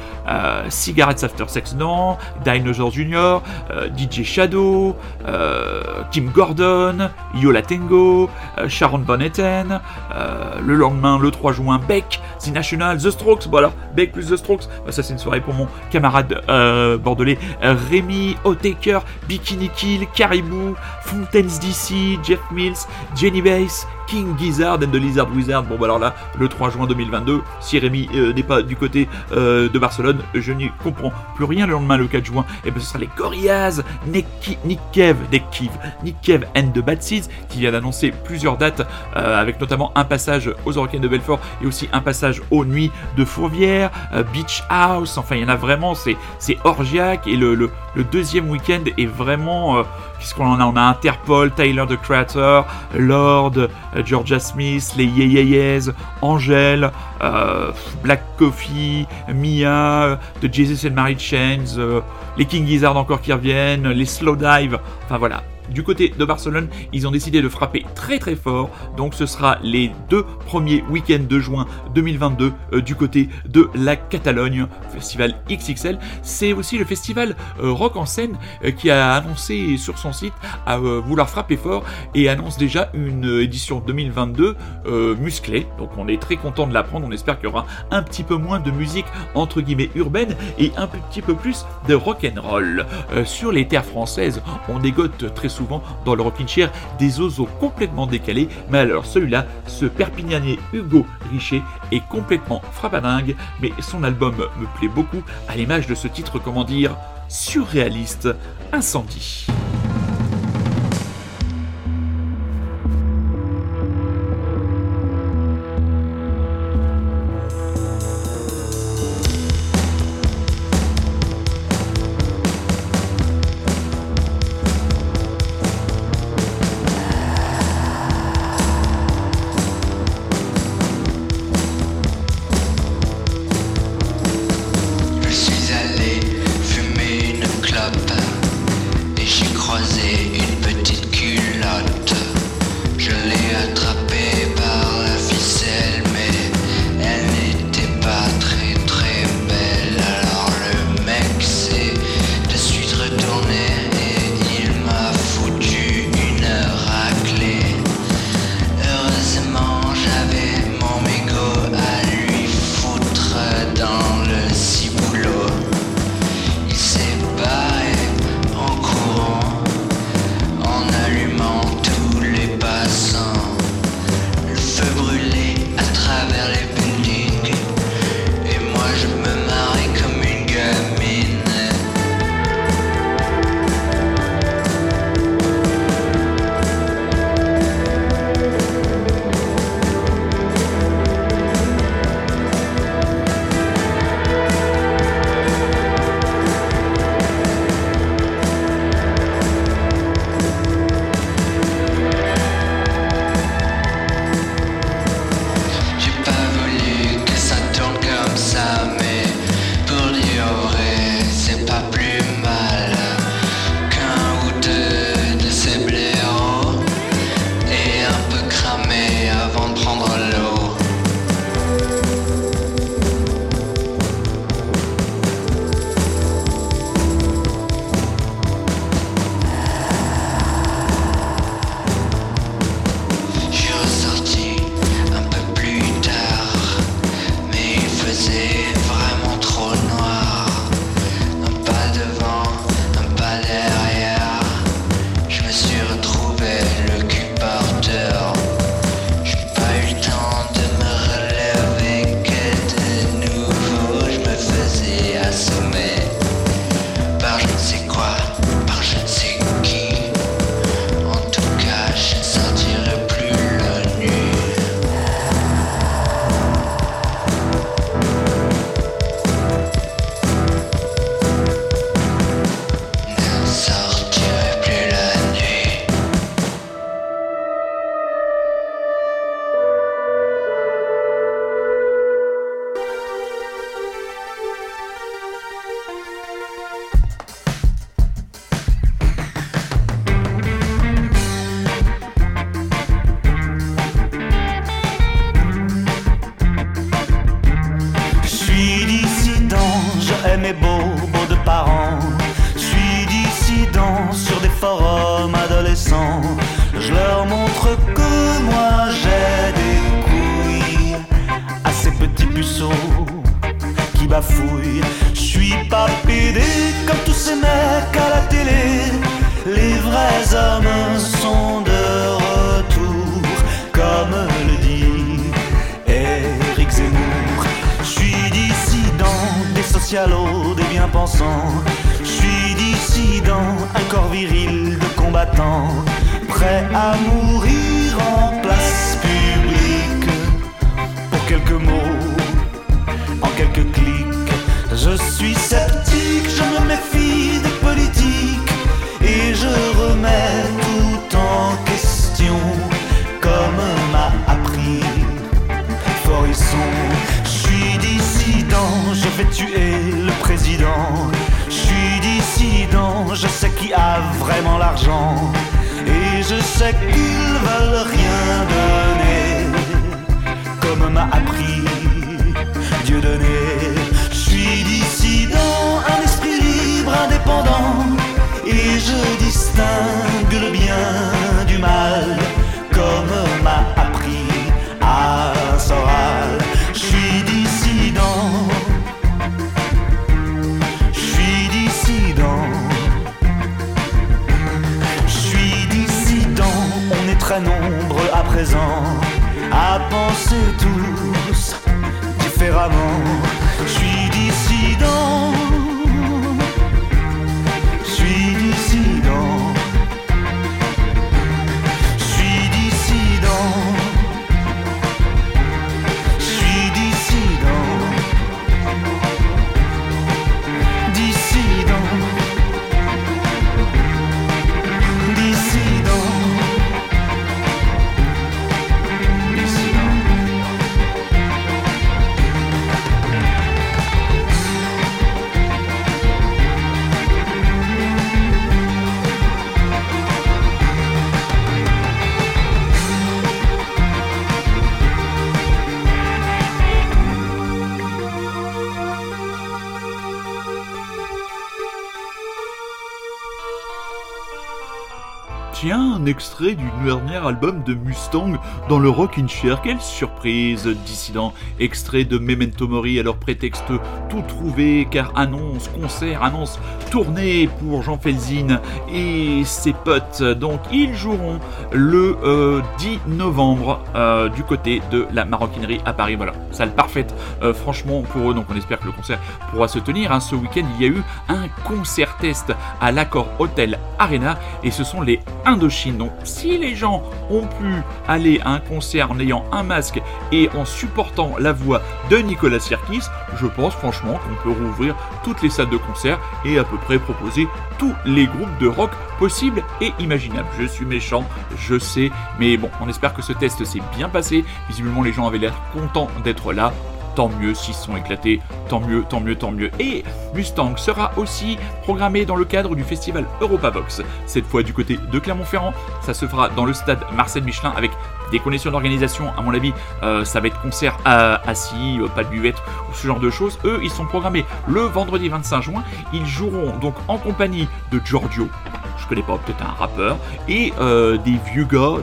Cigarettes 0.78 1.24
After 1.24 1.44
Sex 1.48 1.74
Non, 1.74 2.16
Dinosaur 2.44 2.90
Jr., 2.90 3.40
euh, 3.70 3.88
DJ 3.96 4.22
Shadow, 4.22 4.96
Kim 6.10 6.30
Gordon, 6.30 7.10
Yola 7.34 7.62
Tango, 7.62 8.30
Sharon 8.68 8.98
Van 8.98 9.20
Etten, 9.20 9.80
le 10.64 10.74
lendemain, 10.74 11.18
le 11.18 11.30
3 11.30 11.52
juin, 11.52 11.80
Beck, 11.86 12.20
The 12.40 12.48
National, 12.48 12.98
The 12.98 13.10
Strokes, 13.10 13.48
bon 13.48 13.70
Beck 13.94 14.12
plus 14.12 14.28
The 14.28 14.36
Strokes, 14.36 14.68
bah, 14.86 14.92
ça 14.92 15.02
c'est 15.02 15.12
une 15.12 15.18
soirée 15.18 15.40
pour 15.40 15.54
mon 15.54 15.66
camarade 15.90 16.42
bordelais 17.02 17.38
Rémi, 17.60 18.36
O'Taker, 18.44 19.00
Bikini 19.28 19.68
Kill, 19.70 20.06
Caribou, 20.14 20.76
Fontaines 21.08 21.58
DC, 21.60 22.18
Jeff 22.22 22.38
Mills, 22.50 22.86
Jenny 23.16 23.40
Bass, 23.40 23.86
King 24.06 24.36
Gizzard 24.38 24.78
and 24.82 24.90
the 24.90 24.96
Lizard 24.96 25.30
Wizard. 25.34 25.62
Bon, 25.62 25.76
bah 25.76 25.86
alors 25.86 25.98
là, 25.98 26.14
le 26.38 26.48
3 26.48 26.68
juin 26.68 26.86
2022, 26.86 27.40
si 27.60 27.78
Rémi 27.78 28.08
euh, 28.14 28.34
n'est 28.34 28.42
pas 28.42 28.60
du 28.60 28.76
côté 28.76 29.08
euh, 29.32 29.70
de 29.70 29.78
Barcelone, 29.78 30.20
je 30.34 30.52
n'y 30.52 30.70
comprends 30.82 31.12
plus 31.34 31.46
rien. 31.46 31.66
Le 31.66 31.72
lendemain, 31.72 31.96
le 31.96 32.08
4 32.08 32.26
juin, 32.26 32.44
et 32.64 32.68
eh 32.68 32.70
ben, 32.70 32.80
ce 32.80 32.88
sera 32.88 32.98
les 32.98 33.08
Gorillaz, 33.16 33.82
Nick, 34.06 34.26
Nick 34.66 34.80
Kev, 34.92 35.16
Nick 36.02 36.20
Kev 36.20 36.46
and 36.54 36.72
the 36.74 36.80
Bad 36.80 37.02
Seeds, 37.02 37.28
qui 37.48 37.60
vient 37.60 37.72
d'annoncer 37.72 38.12
plusieurs 38.24 38.58
dates, 38.58 38.86
euh, 39.16 39.40
avec 39.40 39.58
notamment 39.60 39.92
un 39.94 40.04
passage 40.04 40.50
aux 40.66 40.72
Hurricanes 40.72 41.00
de 41.00 41.08
Belfort 41.08 41.40
et 41.62 41.66
aussi 41.66 41.88
un 41.94 42.00
passage 42.00 42.42
aux 42.50 42.66
Nuits 42.66 42.90
de 43.16 43.24
Fourvière, 43.24 43.90
Beach 44.34 44.62
House. 44.68 45.16
Enfin, 45.16 45.36
il 45.36 45.42
y 45.42 45.44
en 45.44 45.48
a 45.48 45.56
vraiment, 45.56 45.94
c'est 45.94 46.58
orgiaque. 46.64 47.26
Et 47.26 47.36
le 47.36 47.70
deuxième 48.12 48.50
week-end 48.50 48.80
est 48.96 49.06
vraiment 49.06 49.84
Qu'est-ce 50.18 50.34
qu'on 50.34 50.46
en 50.46 50.60
a 50.60 50.64
On 50.64 50.76
a 50.76 50.82
Interpol, 50.82 51.52
Tyler 51.52 51.84
the 51.88 51.96
Creator, 51.96 52.66
Lord, 52.94 53.52
euh, 53.56 53.68
Georgia 54.04 54.38
Smith, 54.38 54.92
les 54.96 55.04
Yeyeyes, 55.04 55.90
Angel, 56.22 56.90
euh, 57.22 57.70
Black 58.02 58.22
Coffee, 58.36 59.06
Mia, 59.32 60.18
The 60.40 60.52
Jesus 60.52 60.86
and 60.88 60.92
Mary 60.94 61.16
Chains, 61.18 61.76
euh, 61.78 62.00
les 62.36 62.44
King 62.44 62.66
Gizzard 62.66 62.96
encore 62.96 63.20
qui 63.20 63.32
reviennent, 63.32 63.88
les 63.88 64.06
Slow 64.06 64.36
Dive, 64.36 64.78
enfin 65.04 65.18
voilà, 65.18 65.42
du 65.70 65.82
côté 65.82 66.12
de 66.16 66.24
Barcelone, 66.24 66.68
ils 66.92 67.06
ont 67.06 67.10
décidé 67.10 67.42
de 67.42 67.48
frapper 67.48 67.84
très 67.94 68.18
très 68.18 68.36
fort. 68.36 68.70
Donc 68.96 69.14
ce 69.14 69.26
sera 69.26 69.58
les 69.62 69.90
deux 70.08 70.24
premiers 70.46 70.82
week-ends 70.90 71.24
de 71.28 71.38
juin 71.38 71.66
2022 71.94 72.52
euh, 72.72 72.80
du 72.80 72.94
côté 72.94 73.28
de 73.48 73.68
la 73.74 73.96
Catalogne, 73.96 74.66
festival 74.90 75.34
XXL. 75.50 75.98
C'est 76.22 76.52
aussi 76.52 76.78
le 76.78 76.84
festival 76.84 77.36
euh, 77.60 77.72
Rock 77.72 77.96
en 77.96 78.06
scène 78.06 78.36
euh, 78.64 78.70
qui 78.70 78.90
a 78.90 79.14
annoncé 79.14 79.76
sur 79.76 79.98
son 79.98 80.12
site 80.12 80.32
à 80.66 80.78
vouloir 80.78 81.28
frapper 81.28 81.56
fort 81.56 81.84
et 82.14 82.28
annonce 82.28 82.56
déjà 82.56 82.90
une 82.94 83.24
édition 83.40 83.80
2022 83.80 84.56
musclée. 85.18 85.66
Donc 85.78 85.90
on 85.96 86.08
est 86.08 86.20
très 86.20 86.36
content 86.36 86.66
de 86.66 86.74
l'apprendre. 86.74 87.06
On 87.08 87.12
espère 87.12 87.36
qu'il 87.36 87.48
y 87.48 87.52
aura 87.52 87.66
un 87.90 88.02
petit 88.02 88.22
peu 88.22 88.36
moins 88.36 88.60
de 88.60 88.70
musique 88.70 89.06
entre 89.34 89.60
guillemets 89.60 89.90
urbaine 89.94 90.36
et 90.58 90.72
un 90.76 90.86
petit 90.86 91.22
peu 91.22 91.34
plus 91.34 91.66
de 91.88 91.94
rock 91.94 92.24
and 92.24 92.40
roll. 92.40 92.86
sur 93.24 93.52
les 93.52 93.66
terres 93.66 93.84
françaises, 93.84 94.42
on 94.68 94.78
dégote 94.78 95.34
très 95.34 95.48
souvent 95.48 95.57
souvent 95.58 95.82
dans 96.04 96.14
le 96.14 96.22
rocking 96.22 96.46
chair 96.46 96.70
des 96.98 97.20
oiseaux 97.20 97.48
complètement 97.60 98.06
décalés, 98.06 98.48
mais 98.70 98.78
alors 98.78 99.06
celui-là, 99.06 99.46
ce 99.66 99.86
perpignanais 99.86 100.58
Hugo 100.72 101.04
Richer, 101.30 101.62
est 101.92 102.06
complètement 102.08 102.62
frappadingue, 102.72 103.36
mais 103.60 103.72
son 103.80 104.04
album 104.04 104.36
me 104.36 104.66
plaît 104.78 104.88
beaucoup 104.88 105.22
à 105.48 105.56
l'image 105.56 105.86
de 105.86 105.94
ce 105.94 106.08
titre, 106.08 106.38
comment 106.38 106.64
dire, 106.64 106.96
surréaliste, 107.28 108.28
incendie. 108.72 109.46
À 399.50 399.80
penser 399.90 400.36
tous 400.60 401.56
différemment. 402.20 403.37
Tiens, 456.08 456.27
un 456.27 456.27
extrait 456.38 456.54
du 456.54 456.70
dernier 456.84 457.16
album 457.16 457.64
de 457.64 457.74
Mustang 457.74 458.34
dans 458.68 458.78
le 458.78 458.88
Rock 458.88 459.18
in 459.18 459.26
Chair. 459.26 459.60
Quelle 459.60 459.80
surprise, 459.80 460.68
dissident. 460.86 461.32
Extrait 461.58 462.04
de 462.04 462.16
Memento 462.16 462.68
Mori, 462.68 463.00
alors 463.00 463.16
prétexte 463.16 463.64
tout 464.08 464.22
trouvé, 464.28 464.86
car 464.88 465.10
annonce 465.16 465.68
concert, 465.68 466.22
annonce 466.22 466.60
tournée 466.92 467.48
pour 467.58 467.82
Jean 467.82 467.98
Felzin 467.98 468.60
et 468.92 469.42
ses 469.44 469.72
potes. 469.72 470.22
Donc, 470.22 470.60
ils 470.70 470.94
joueront 470.94 471.40
le 471.72 472.16
euh, 472.22 472.60
10 472.78 473.00
novembre 473.08 473.80
euh, 473.96 474.28
du 474.28 474.44
côté 474.44 474.80
de 474.92 475.08
la 475.12 475.24
maroquinerie 475.24 475.80
à 475.84 475.92
Paris. 475.92 476.14
Voilà, 476.14 476.34
salle 476.52 476.70
parfaite, 476.72 477.14
euh, 477.42 477.52
franchement, 477.52 478.02
pour 478.02 478.30
eux. 478.30 478.34
Donc, 478.34 478.46
on 478.48 478.56
espère 478.56 478.78
que 478.78 478.86
le 478.86 478.92
concert 478.92 479.18
pourra 479.50 479.66
se 479.66 479.80
tenir. 479.80 480.12
hein. 480.12 480.20
Ce 480.20 480.36
week-end, 480.36 480.66
il 480.78 480.86
y 480.86 480.88
a 480.88 480.92
eu 480.92 481.02
un 481.28 481.48
concert 481.64 482.16
test 482.18 482.52
à 482.80 482.92
l'Accord 482.92 483.26
Hotel 483.40 483.78
Arena 483.98 484.38
et 484.62 484.70
ce 484.70 484.84
sont 484.84 485.00
les 485.00 485.20
Indochine. 485.44 485.96
Donc 485.96 486.12
si 486.28 486.58
les 486.58 486.76
gens 486.76 487.02
ont 487.30 487.46
pu 487.46 487.82
aller 488.06 488.40
à 488.44 488.50
un 488.50 488.60
concert 488.60 489.10
en 489.10 489.18
ayant 489.18 489.44
un 489.50 489.62
masque 489.62 490.00
et 490.30 490.48
en 490.56 490.64
supportant 490.64 491.34
la 491.38 491.52
voix 491.52 491.82
de 492.10 492.18
Nicolas 492.18 492.60
Sirkis, 492.60 493.02
je 493.36 493.46
pense 493.46 493.74
franchement 493.74 494.18
qu'on 494.18 494.42
peut 494.42 494.56
rouvrir 494.56 494.94
toutes 495.24 495.42
les 495.42 495.50
salles 495.50 495.70
de 495.70 495.76
concert 495.76 496.20
et 496.44 496.58
à 496.58 496.64
peu 496.64 496.76
près 496.76 496.98
proposer 496.98 497.48
tous 497.78 497.94
les 498.04 498.26
groupes 498.26 498.58
de 498.60 498.68
rock 498.68 498.90
possibles 499.18 499.62
et 499.80 499.92
imaginables. 499.98 500.48
Je 500.58 500.66
suis 500.66 500.84
méchant, 500.84 501.24
je 501.56 501.78
sais, 501.78 502.10
mais 502.38 502.56
bon, 502.56 502.70
on 502.80 502.88
espère 502.88 503.14
que 503.14 503.22
ce 503.22 503.32
test 503.32 503.64
s'est 503.64 503.82
bien 503.96 504.08
passé. 504.08 504.44
Visiblement 504.68 505.02
les 505.02 505.12
gens 505.12 505.26
avaient 505.26 505.38
l'air 505.38 505.54
contents 505.72 506.08
d'être 506.24 506.52
là 506.52 506.72
tant 507.18 507.28
mieux 507.40 507.52
s'ils 507.52 507.74
sont 507.74 507.96
éclatés, 507.96 508.40
tant 508.68 508.78
mieux, 508.78 509.02
tant 509.02 509.18
mieux, 509.18 509.34
tant 509.34 509.50
mieux. 509.50 509.72
Et 509.80 510.04
Mustang 510.34 510.76
sera 510.76 511.10
aussi 511.16 511.58
programmé 511.82 512.24
dans 512.24 512.36
le 512.36 512.44
cadre 512.44 512.76
du 512.76 512.84
festival 512.84 513.26
Europavox, 513.40 514.02
cette 514.24 514.46
fois 514.46 514.62
du 514.62 514.72
côté 514.72 514.96
de 515.10 515.18
Clermont-Ferrand. 515.18 515.74
Ça 516.00 516.14
se 516.14 516.26
fera 516.26 516.48
dans 516.48 516.64
le 516.64 516.72
stade 516.72 517.00
Marcel 517.16 517.42
Michelin 517.42 517.72
avec 517.76 517.90
des 518.30 518.38
conditions 518.38 518.70
d'organisation. 518.70 519.32
À 519.36 519.42
mon 519.42 519.52
avis, 519.52 519.72
euh, 520.04 520.24
ça 520.24 520.38
va 520.38 520.46
être 520.46 520.60
concert 520.62 520.96
assis, 521.04 521.98
euh, 522.00 522.06
pas 522.06 522.22
de 522.22 522.28
buvette 522.28 522.62
ou 522.88 522.94
ce 522.94 523.04
genre 523.04 523.18
de 523.18 523.30
choses. 523.30 523.58
Eux, 523.64 523.80
ils 523.82 523.90
sont 523.90 524.06
programmés 524.06 524.44
le 524.68 524.82
vendredi 524.82 525.28
25 525.28 525.60
juin. 525.60 525.82
Ils 526.12 526.24
joueront 526.24 526.76
donc 526.78 526.94
en 527.08 527.18
compagnie 527.18 527.66
de 527.90 528.00
Giorgio. 528.04 528.48
Je 529.00 529.06
connais 529.06 529.22
pas, 529.22 529.38
peut-être 529.38 529.62
un 529.62 529.72
rappeur, 529.78 530.16
et 530.48 530.72
euh, 530.80 531.16
des 531.18 531.38
vieux 531.52 531.64
gars, 531.64 532.02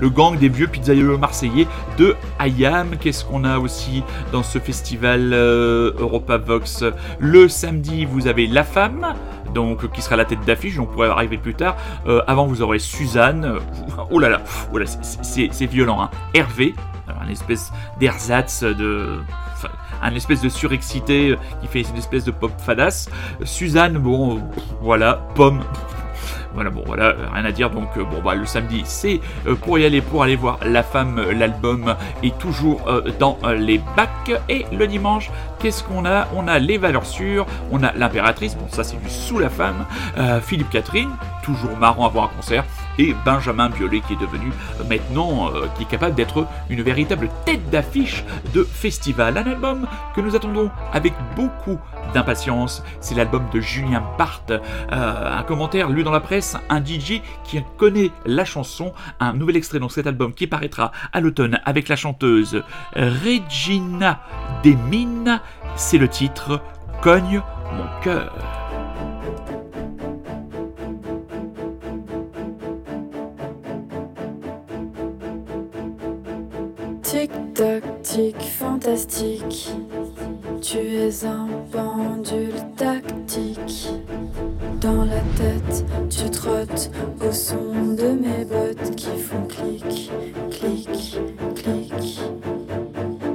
le 0.00 0.10
gang 0.10 0.38
des 0.38 0.48
vieux 0.48 0.66
pizzaïeux 0.68 1.16
marseillais 1.16 1.66
de 1.98 2.14
Ayam. 2.38 2.96
Qu'est-ce 3.00 3.24
qu'on 3.24 3.44
a 3.44 3.58
aussi 3.58 4.02
dans 4.32 4.42
ce 4.42 4.58
festival 4.58 5.32
euh, 5.32 5.92
Europavox 5.98 6.84
Le 7.18 7.48
samedi, 7.48 8.04
vous 8.04 8.26
avez 8.26 8.46
La 8.46 8.64
Femme, 8.64 9.14
donc 9.54 9.90
qui 9.92 10.02
sera 10.02 10.16
la 10.16 10.24
tête 10.24 10.44
d'affiche, 10.46 10.78
on 10.78 10.86
pourrait 10.86 11.08
arriver 11.08 11.36
plus 11.38 11.54
tard. 11.54 11.76
Euh, 12.06 12.22
avant, 12.26 12.46
vous 12.46 12.62
aurez 12.62 12.78
Suzanne. 12.78 13.44
euh, 13.44 13.58
Oh 14.10 14.18
là 14.18 14.28
là, 14.28 14.40
oh 14.72 14.78
c'est- 14.84 15.66
violent. 15.66 16.00
Hein. 16.02 16.10
Hervé, 16.32 16.74
un 17.08 17.28
espèce 17.28 17.72
d'ersatz 18.00 18.62
de. 18.62 19.18
Un 20.02 20.14
espèce 20.14 20.42
de 20.42 20.50
surexcité 20.50 21.30
euh, 21.30 21.36
qui 21.62 21.68
fait 21.68 21.88
une 21.88 21.96
espèce 21.96 22.24
de 22.24 22.30
pop 22.30 22.52
fadasse. 22.58 23.08
Suzanne, 23.44 23.96
bon, 23.96 24.36
euh, 24.36 24.40
voilà, 24.82 25.26
pomme. 25.34 25.60
Voilà, 26.54 26.70
bon, 26.70 26.84
voilà, 26.86 27.14
rien 27.32 27.44
à 27.44 27.52
dire. 27.52 27.70
Donc, 27.70 27.88
euh, 27.96 28.04
bon, 28.04 28.22
bah, 28.24 28.34
le 28.34 28.46
samedi, 28.46 28.82
c'est 28.84 29.20
euh, 29.46 29.56
pour 29.56 29.78
y 29.78 29.84
aller, 29.84 30.00
pour 30.00 30.22
aller 30.22 30.36
voir 30.36 30.58
La 30.64 30.84
Femme, 30.84 31.18
euh, 31.18 31.32
l'album 31.32 31.96
est 32.22 32.38
toujours 32.38 32.82
dans 33.18 33.38
les 33.56 33.80
bacs. 33.96 34.32
Et 34.48 34.64
le 34.72 34.86
dimanche, 34.86 35.30
qu'est-ce 35.58 35.82
qu'on 35.82 36.06
a? 36.06 36.28
On 36.34 36.46
a 36.46 36.58
Les 36.58 36.78
Valeurs 36.78 37.06
Sûres, 37.06 37.46
on 37.72 37.82
a 37.82 37.92
L'Impératrice, 37.92 38.56
bon, 38.56 38.66
ça 38.68 38.84
c'est 38.84 39.00
du 39.02 39.10
Sous 39.10 39.38
la 39.38 39.48
Femme, 39.48 39.84
Philippe 40.42 40.70
Catherine, 40.70 41.10
toujours 41.42 41.76
marrant 41.76 42.06
à 42.06 42.08
voir 42.08 42.24
un 42.26 42.36
concert, 42.36 42.64
et 42.98 43.14
Benjamin 43.24 43.68
Biolay 43.68 44.00
qui 44.00 44.14
est 44.14 44.20
devenu 44.20 44.52
euh, 44.80 44.84
maintenant, 44.88 45.50
euh, 45.52 45.66
qui 45.76 45.82
est 45.82 45.86
capable 45.86 46.14
d'être 46.14 46.46
une 46.68 46.82
véritable 46.82 47.28
tête 47.44 47.70
d'affiche 47.70 48.24
de 48.52 48.64
festival. 48.64 49.36
Un 49.38 49.44
album 49.44 49.86
que 50.14 50.20
nous 50.20 50.36
attendons 50.36 50.70
avec 50.92 51.12
beaucoup 51.36 51.78
d'impatience, 52.12 52.82
c'est 53.00 53.14
l'album 53.14 53.44
de 53.52 53.60
Julien 53.60 54.02
Barthes. 54.18 54.52
Euh, 54.52 55.38
un 55.38 55.42
commentaire 55.42 55.90
lu 55.90 56.04
dans 56.04 56.12
la 56.12 56.20
presse, 56.20 56.56
un 56.68 56.84
DJ 56.84 57.20
qui 57.44 57.62
connaît 57.76 58.10
la 58.26 58.44
chanson, 58.44 58.92
un 59.20 59.32
nouvel 59.32 59.56
extrait 59.56 59.78
dans 59.78 59.88
cet 59.88 60.06
album 60.06 60.32
qui 60.32 60.46
paraîtra 60.46 60.92
à 61.12 61.20
l'automne 61.20 61.60
avec 61.64 61.88
la 61.88 61.96
chanteuse 61.96 62.62
Regina 62.94 64.20
Demine, 64.62 65.40
c'est 65.76 65.98
le 65.98 66.08
titre 66.08 66.60
Cogne 67.02 67.42
mon 67.76 68.02
cœur. 68.02 68.63
Tic-tac, 77.14 77.84
tic, 78.02 78.34
fantastique. 78.58 79.70
Tu 80.60 80.78
es 80.78 81.24
un 81.24 81.46
pendule 81.70 82.60
tactique. 82.76 83.90
Dans 84.80 85.04
la 85.04 85.20
tête, 85.36 85.84
tu 86.10 86.28
trottes 86.28 86.90
au 87.24 87.30
son 87.30 87.94
de 87.96 88.18
mes 88.20 88.44
bottes 88.44 88.96
qui 88.96 89.16
font 89.16 89.46
clic, 89.46 90.10
clic, 90.50 91.16
clic. 91.54 92.20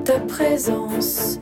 Ta 0.04 0.20
présence 0.28 1.39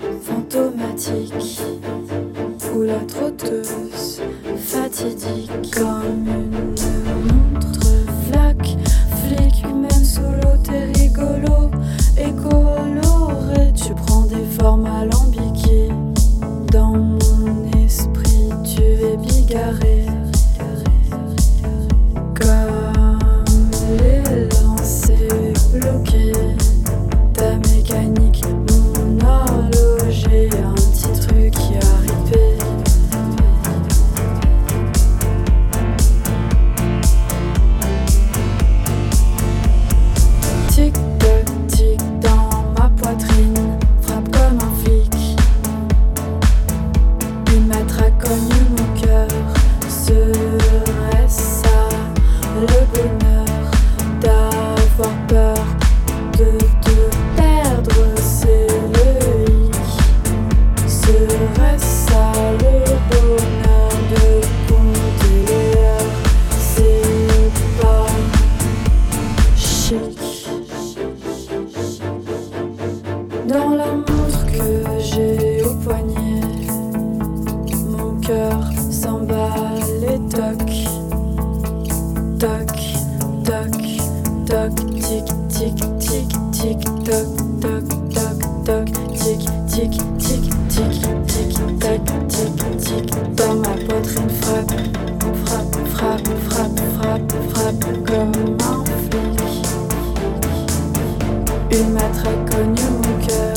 Une 101.79 101.93
matraque 101.93 102.49
cogne 102.49 102.75
mon 102.91 103.27
cœur. 103.27 103.53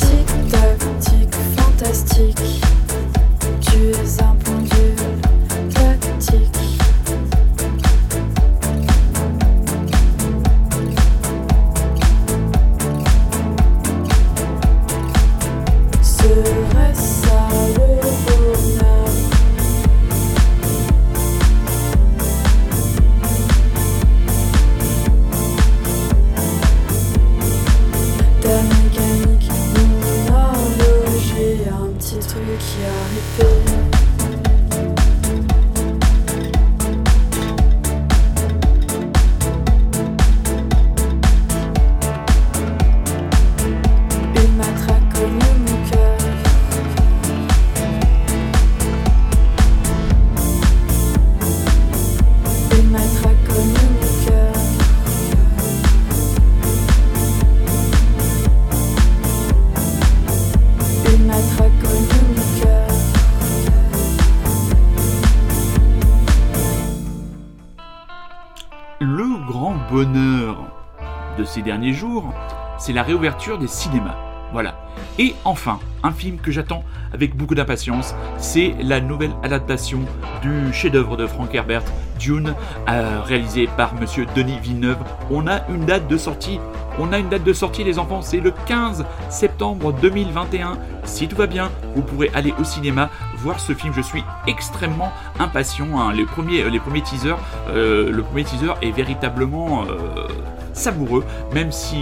Tic 0.00 0.50
tac 0.50 0.78
tic 1.00 1.34
fantastique. 1.56 2.62
Derniers 71.62 71.92
jours, 71.92 72.32
c'est 72.78 72.92
la 72.92 73.02
réouverture 73.02 73.58
des 73.58 73.68
cinémas. 73.68 74.16
Voilà. 74.52 74.74
Et 75.18 75.34
enfin, 75.44 75.78
un 76.02 76.10
film 76.12 76.36
que 76.36 76.50
j'attends 76.50 76.84
avec 77.12 77.34
beaucoup 77.36 77.54
d'impatience, 77.54 78.14
c'est 78.38 78.74
la 78.82 79.00
nouvelle 79.00 79.32
adaptation 79.42 80.00
du 80.42 80.72
chef-d'œuvre 80.72 81.16
de 81.16 81.26
Frank 81.26 81.54
Herbert, 81.54 81.82
Dune, 82.18 82.54
euh, 82.88 83.20
réalisé 83.24 83.68
par 83.76 83.94
Monsieur 83.94 84.26
Denis 84.34 84.58
Villeneuve. 84.62 84.98
On 85.30 85.46
a 85.46 85.66
une 85.68 85.86
date 85.86 86.06
de 86.06 86.16
sortie. 86.18 86.60
On 86.98 87.12
a 87.12 87.18
une 87.18 87.30
date 87.30 87.44
de 87.44 87.52
sortie, 87.54 87.84
les 87.84 87.98
enfants, 87.98 88.20
c'est 88.20 88.40
le 88.40 88.52
15 88.66 89.06
septembre 89.30 89.92
2021. 89.94 90.76
Si 91.04 91.26
tout 91.28 91.36
va 91.36 91.46
bien, 91.46 91.70
vous 91.94 92.02
pourrez 92.02 92.30
aller 92.34 92.52
au 92.58 92.64
cinéma 92.64 93.08
voir 93.38 93.58
ce 93.58 93.72
film. 93.72 93.94
Je 93.96 94.02
suis 94.02 94.22
extrêmement 94.46 95.12
impatient. 95.38 95.98
hein. 95.98 96.12
Les, 96.12 96.26
premiers, 96.26 96.68
les 96.68 96.80
premiers 96.80 97.02
teasers, 97.02 97.38
euh, 97.70 98.10
le 98.10 98.22
premier 98.22 98.44
teaser 98.44 98.72
est 98.82 98.90
véritablement 98.90 99.84
euh, 99.84 100.28
savoureux, 100.72 101.24
même 101.54 101.72
si 101.72 101.96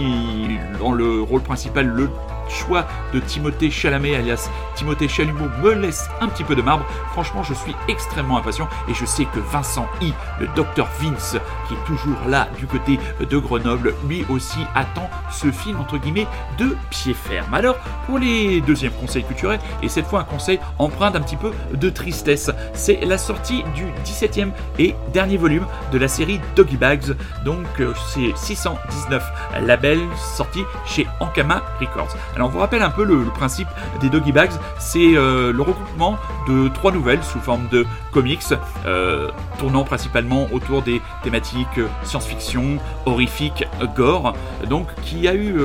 dans 0.79 0.91
le 0.91 1.21
rôle 1.21 1.41
principal, 1.41 1.87
le 1.87 2.09
choix 2.49 2.85
de 3.13 3.19
Timothée 3.19 3.71
Chalamet 3.71 4.15
alias 4.15 4.49
Timothée 4.81 5.07
Chalumeau 5.07 5.47
me 5.61 5.75
laisse 5.75 6.09
un 6.21 6.27
petit 6.27 6.43
peu 6.43 6.55
de 6.55 6.63
marbre. 6.63 6.83
Franchement, 7.11 7.43
je 7.43 7.53
suis 7.53 7.75
extrêmement 7.87 8.39
impatient 8.39 8.67
et 8.89 8.95
je 8.95 9.05
sais 9.05 9.25
que 9.25 9.39
Vincent 9.39 9.87
I, 10.01 10.11
le 10.39 10.47
docteur 10.55 10.89
Vince, 10.99 11.37
qui 11.67 11.75
est 11.75 11.85
toujours 11.85 12.17
là 12.27 12.47
du 12.57 12.65
côté 12.65 12.99
de 13.19 13.37
Grenoble, 13.37 13.93
lui 14.07 14.25
aussi 14.27 14.57
attend 14.73 15.07
ce 15.31 15.51
film 15.51 15.79
entre 15.79 15.99
guillemets 15.99 16.25
de 16.57 16.75
pied 16.89 17.13
ferme. 17.13 17.53
Alors, 17.53 17.77
pour 18.07 18.17
les 18.17 18.59
deuxièmes 18.61 18.93
conseils 18.93 19.23
culturels, 19.23 19.59
et 19.83 19.87
cette 19.87 20.07
fois 20.07 20.21
un 20.21 20.23
conseil 20.23 20.59
empreint 20.79 21.11
d'un 21.11 21.21
petit 21.21 21.37
peu 21.37 21.51
de 21.75 21.89
tristesse, 21.91 22.49
c'est 22.73 23.05
la 23.05 23.19
sortie 23.19 23.63
du 23.75 23.85
17e 24.03 24.49
et 24.79 24.95
dernier 25.13 25.37
volume 25.37 25.67
de 25.91 25.99
la 25.99 26.07
série 26.07 26.41
Doggy 26.55 26.77
Bags. 26.77 27.15
Donc, 27.45 27.67
euh, 27.81 27.93
c'est 28.07 28.35
619 28.35 29.23
labels 29.61 30.01
sortis 30.35 30.63
chez 30.87 31.05
Ankama 31.19 31.61
Records. 31.79 32.15
Alors, 32.35 32.47
on 32.47 32.51
vous 32.51 32.59
rappelle 32.59 32.81
un 32.81 32.89
peu 32.89 33.03
le 33.03 33.25
principe 33.25 33.67
des 33.99 34.09
Doggy 34.09 34.31
Bags, 34.31 34.53
c'est 34.79 35.15
euh, 35.15 35.51
le 35.53 35.61
regroupement 35.61 36.17
de 36.47 36.67
trois 36.69 36.91
nouvelles 36.91 37.23
sous 37.23 37.39
forme 37.39 37.67
de 37.71 37.85
comics, 38.11 38.41
euh, 38.85 39.29
tournant 39.57 39.83
principalement 39.83 40.47
autour 40.51 40.81
des 40.81 41.01
thématiques 41.23 41.77
euh, 41.77 41.87
science-fiction, 42.03 42.77
horrifique, 43.05 43.65
gore, 43.95 44.33
donc 44.69 44.87
qui 45.03 45.27
a 45.27 45.35
eu, 45.35 45.55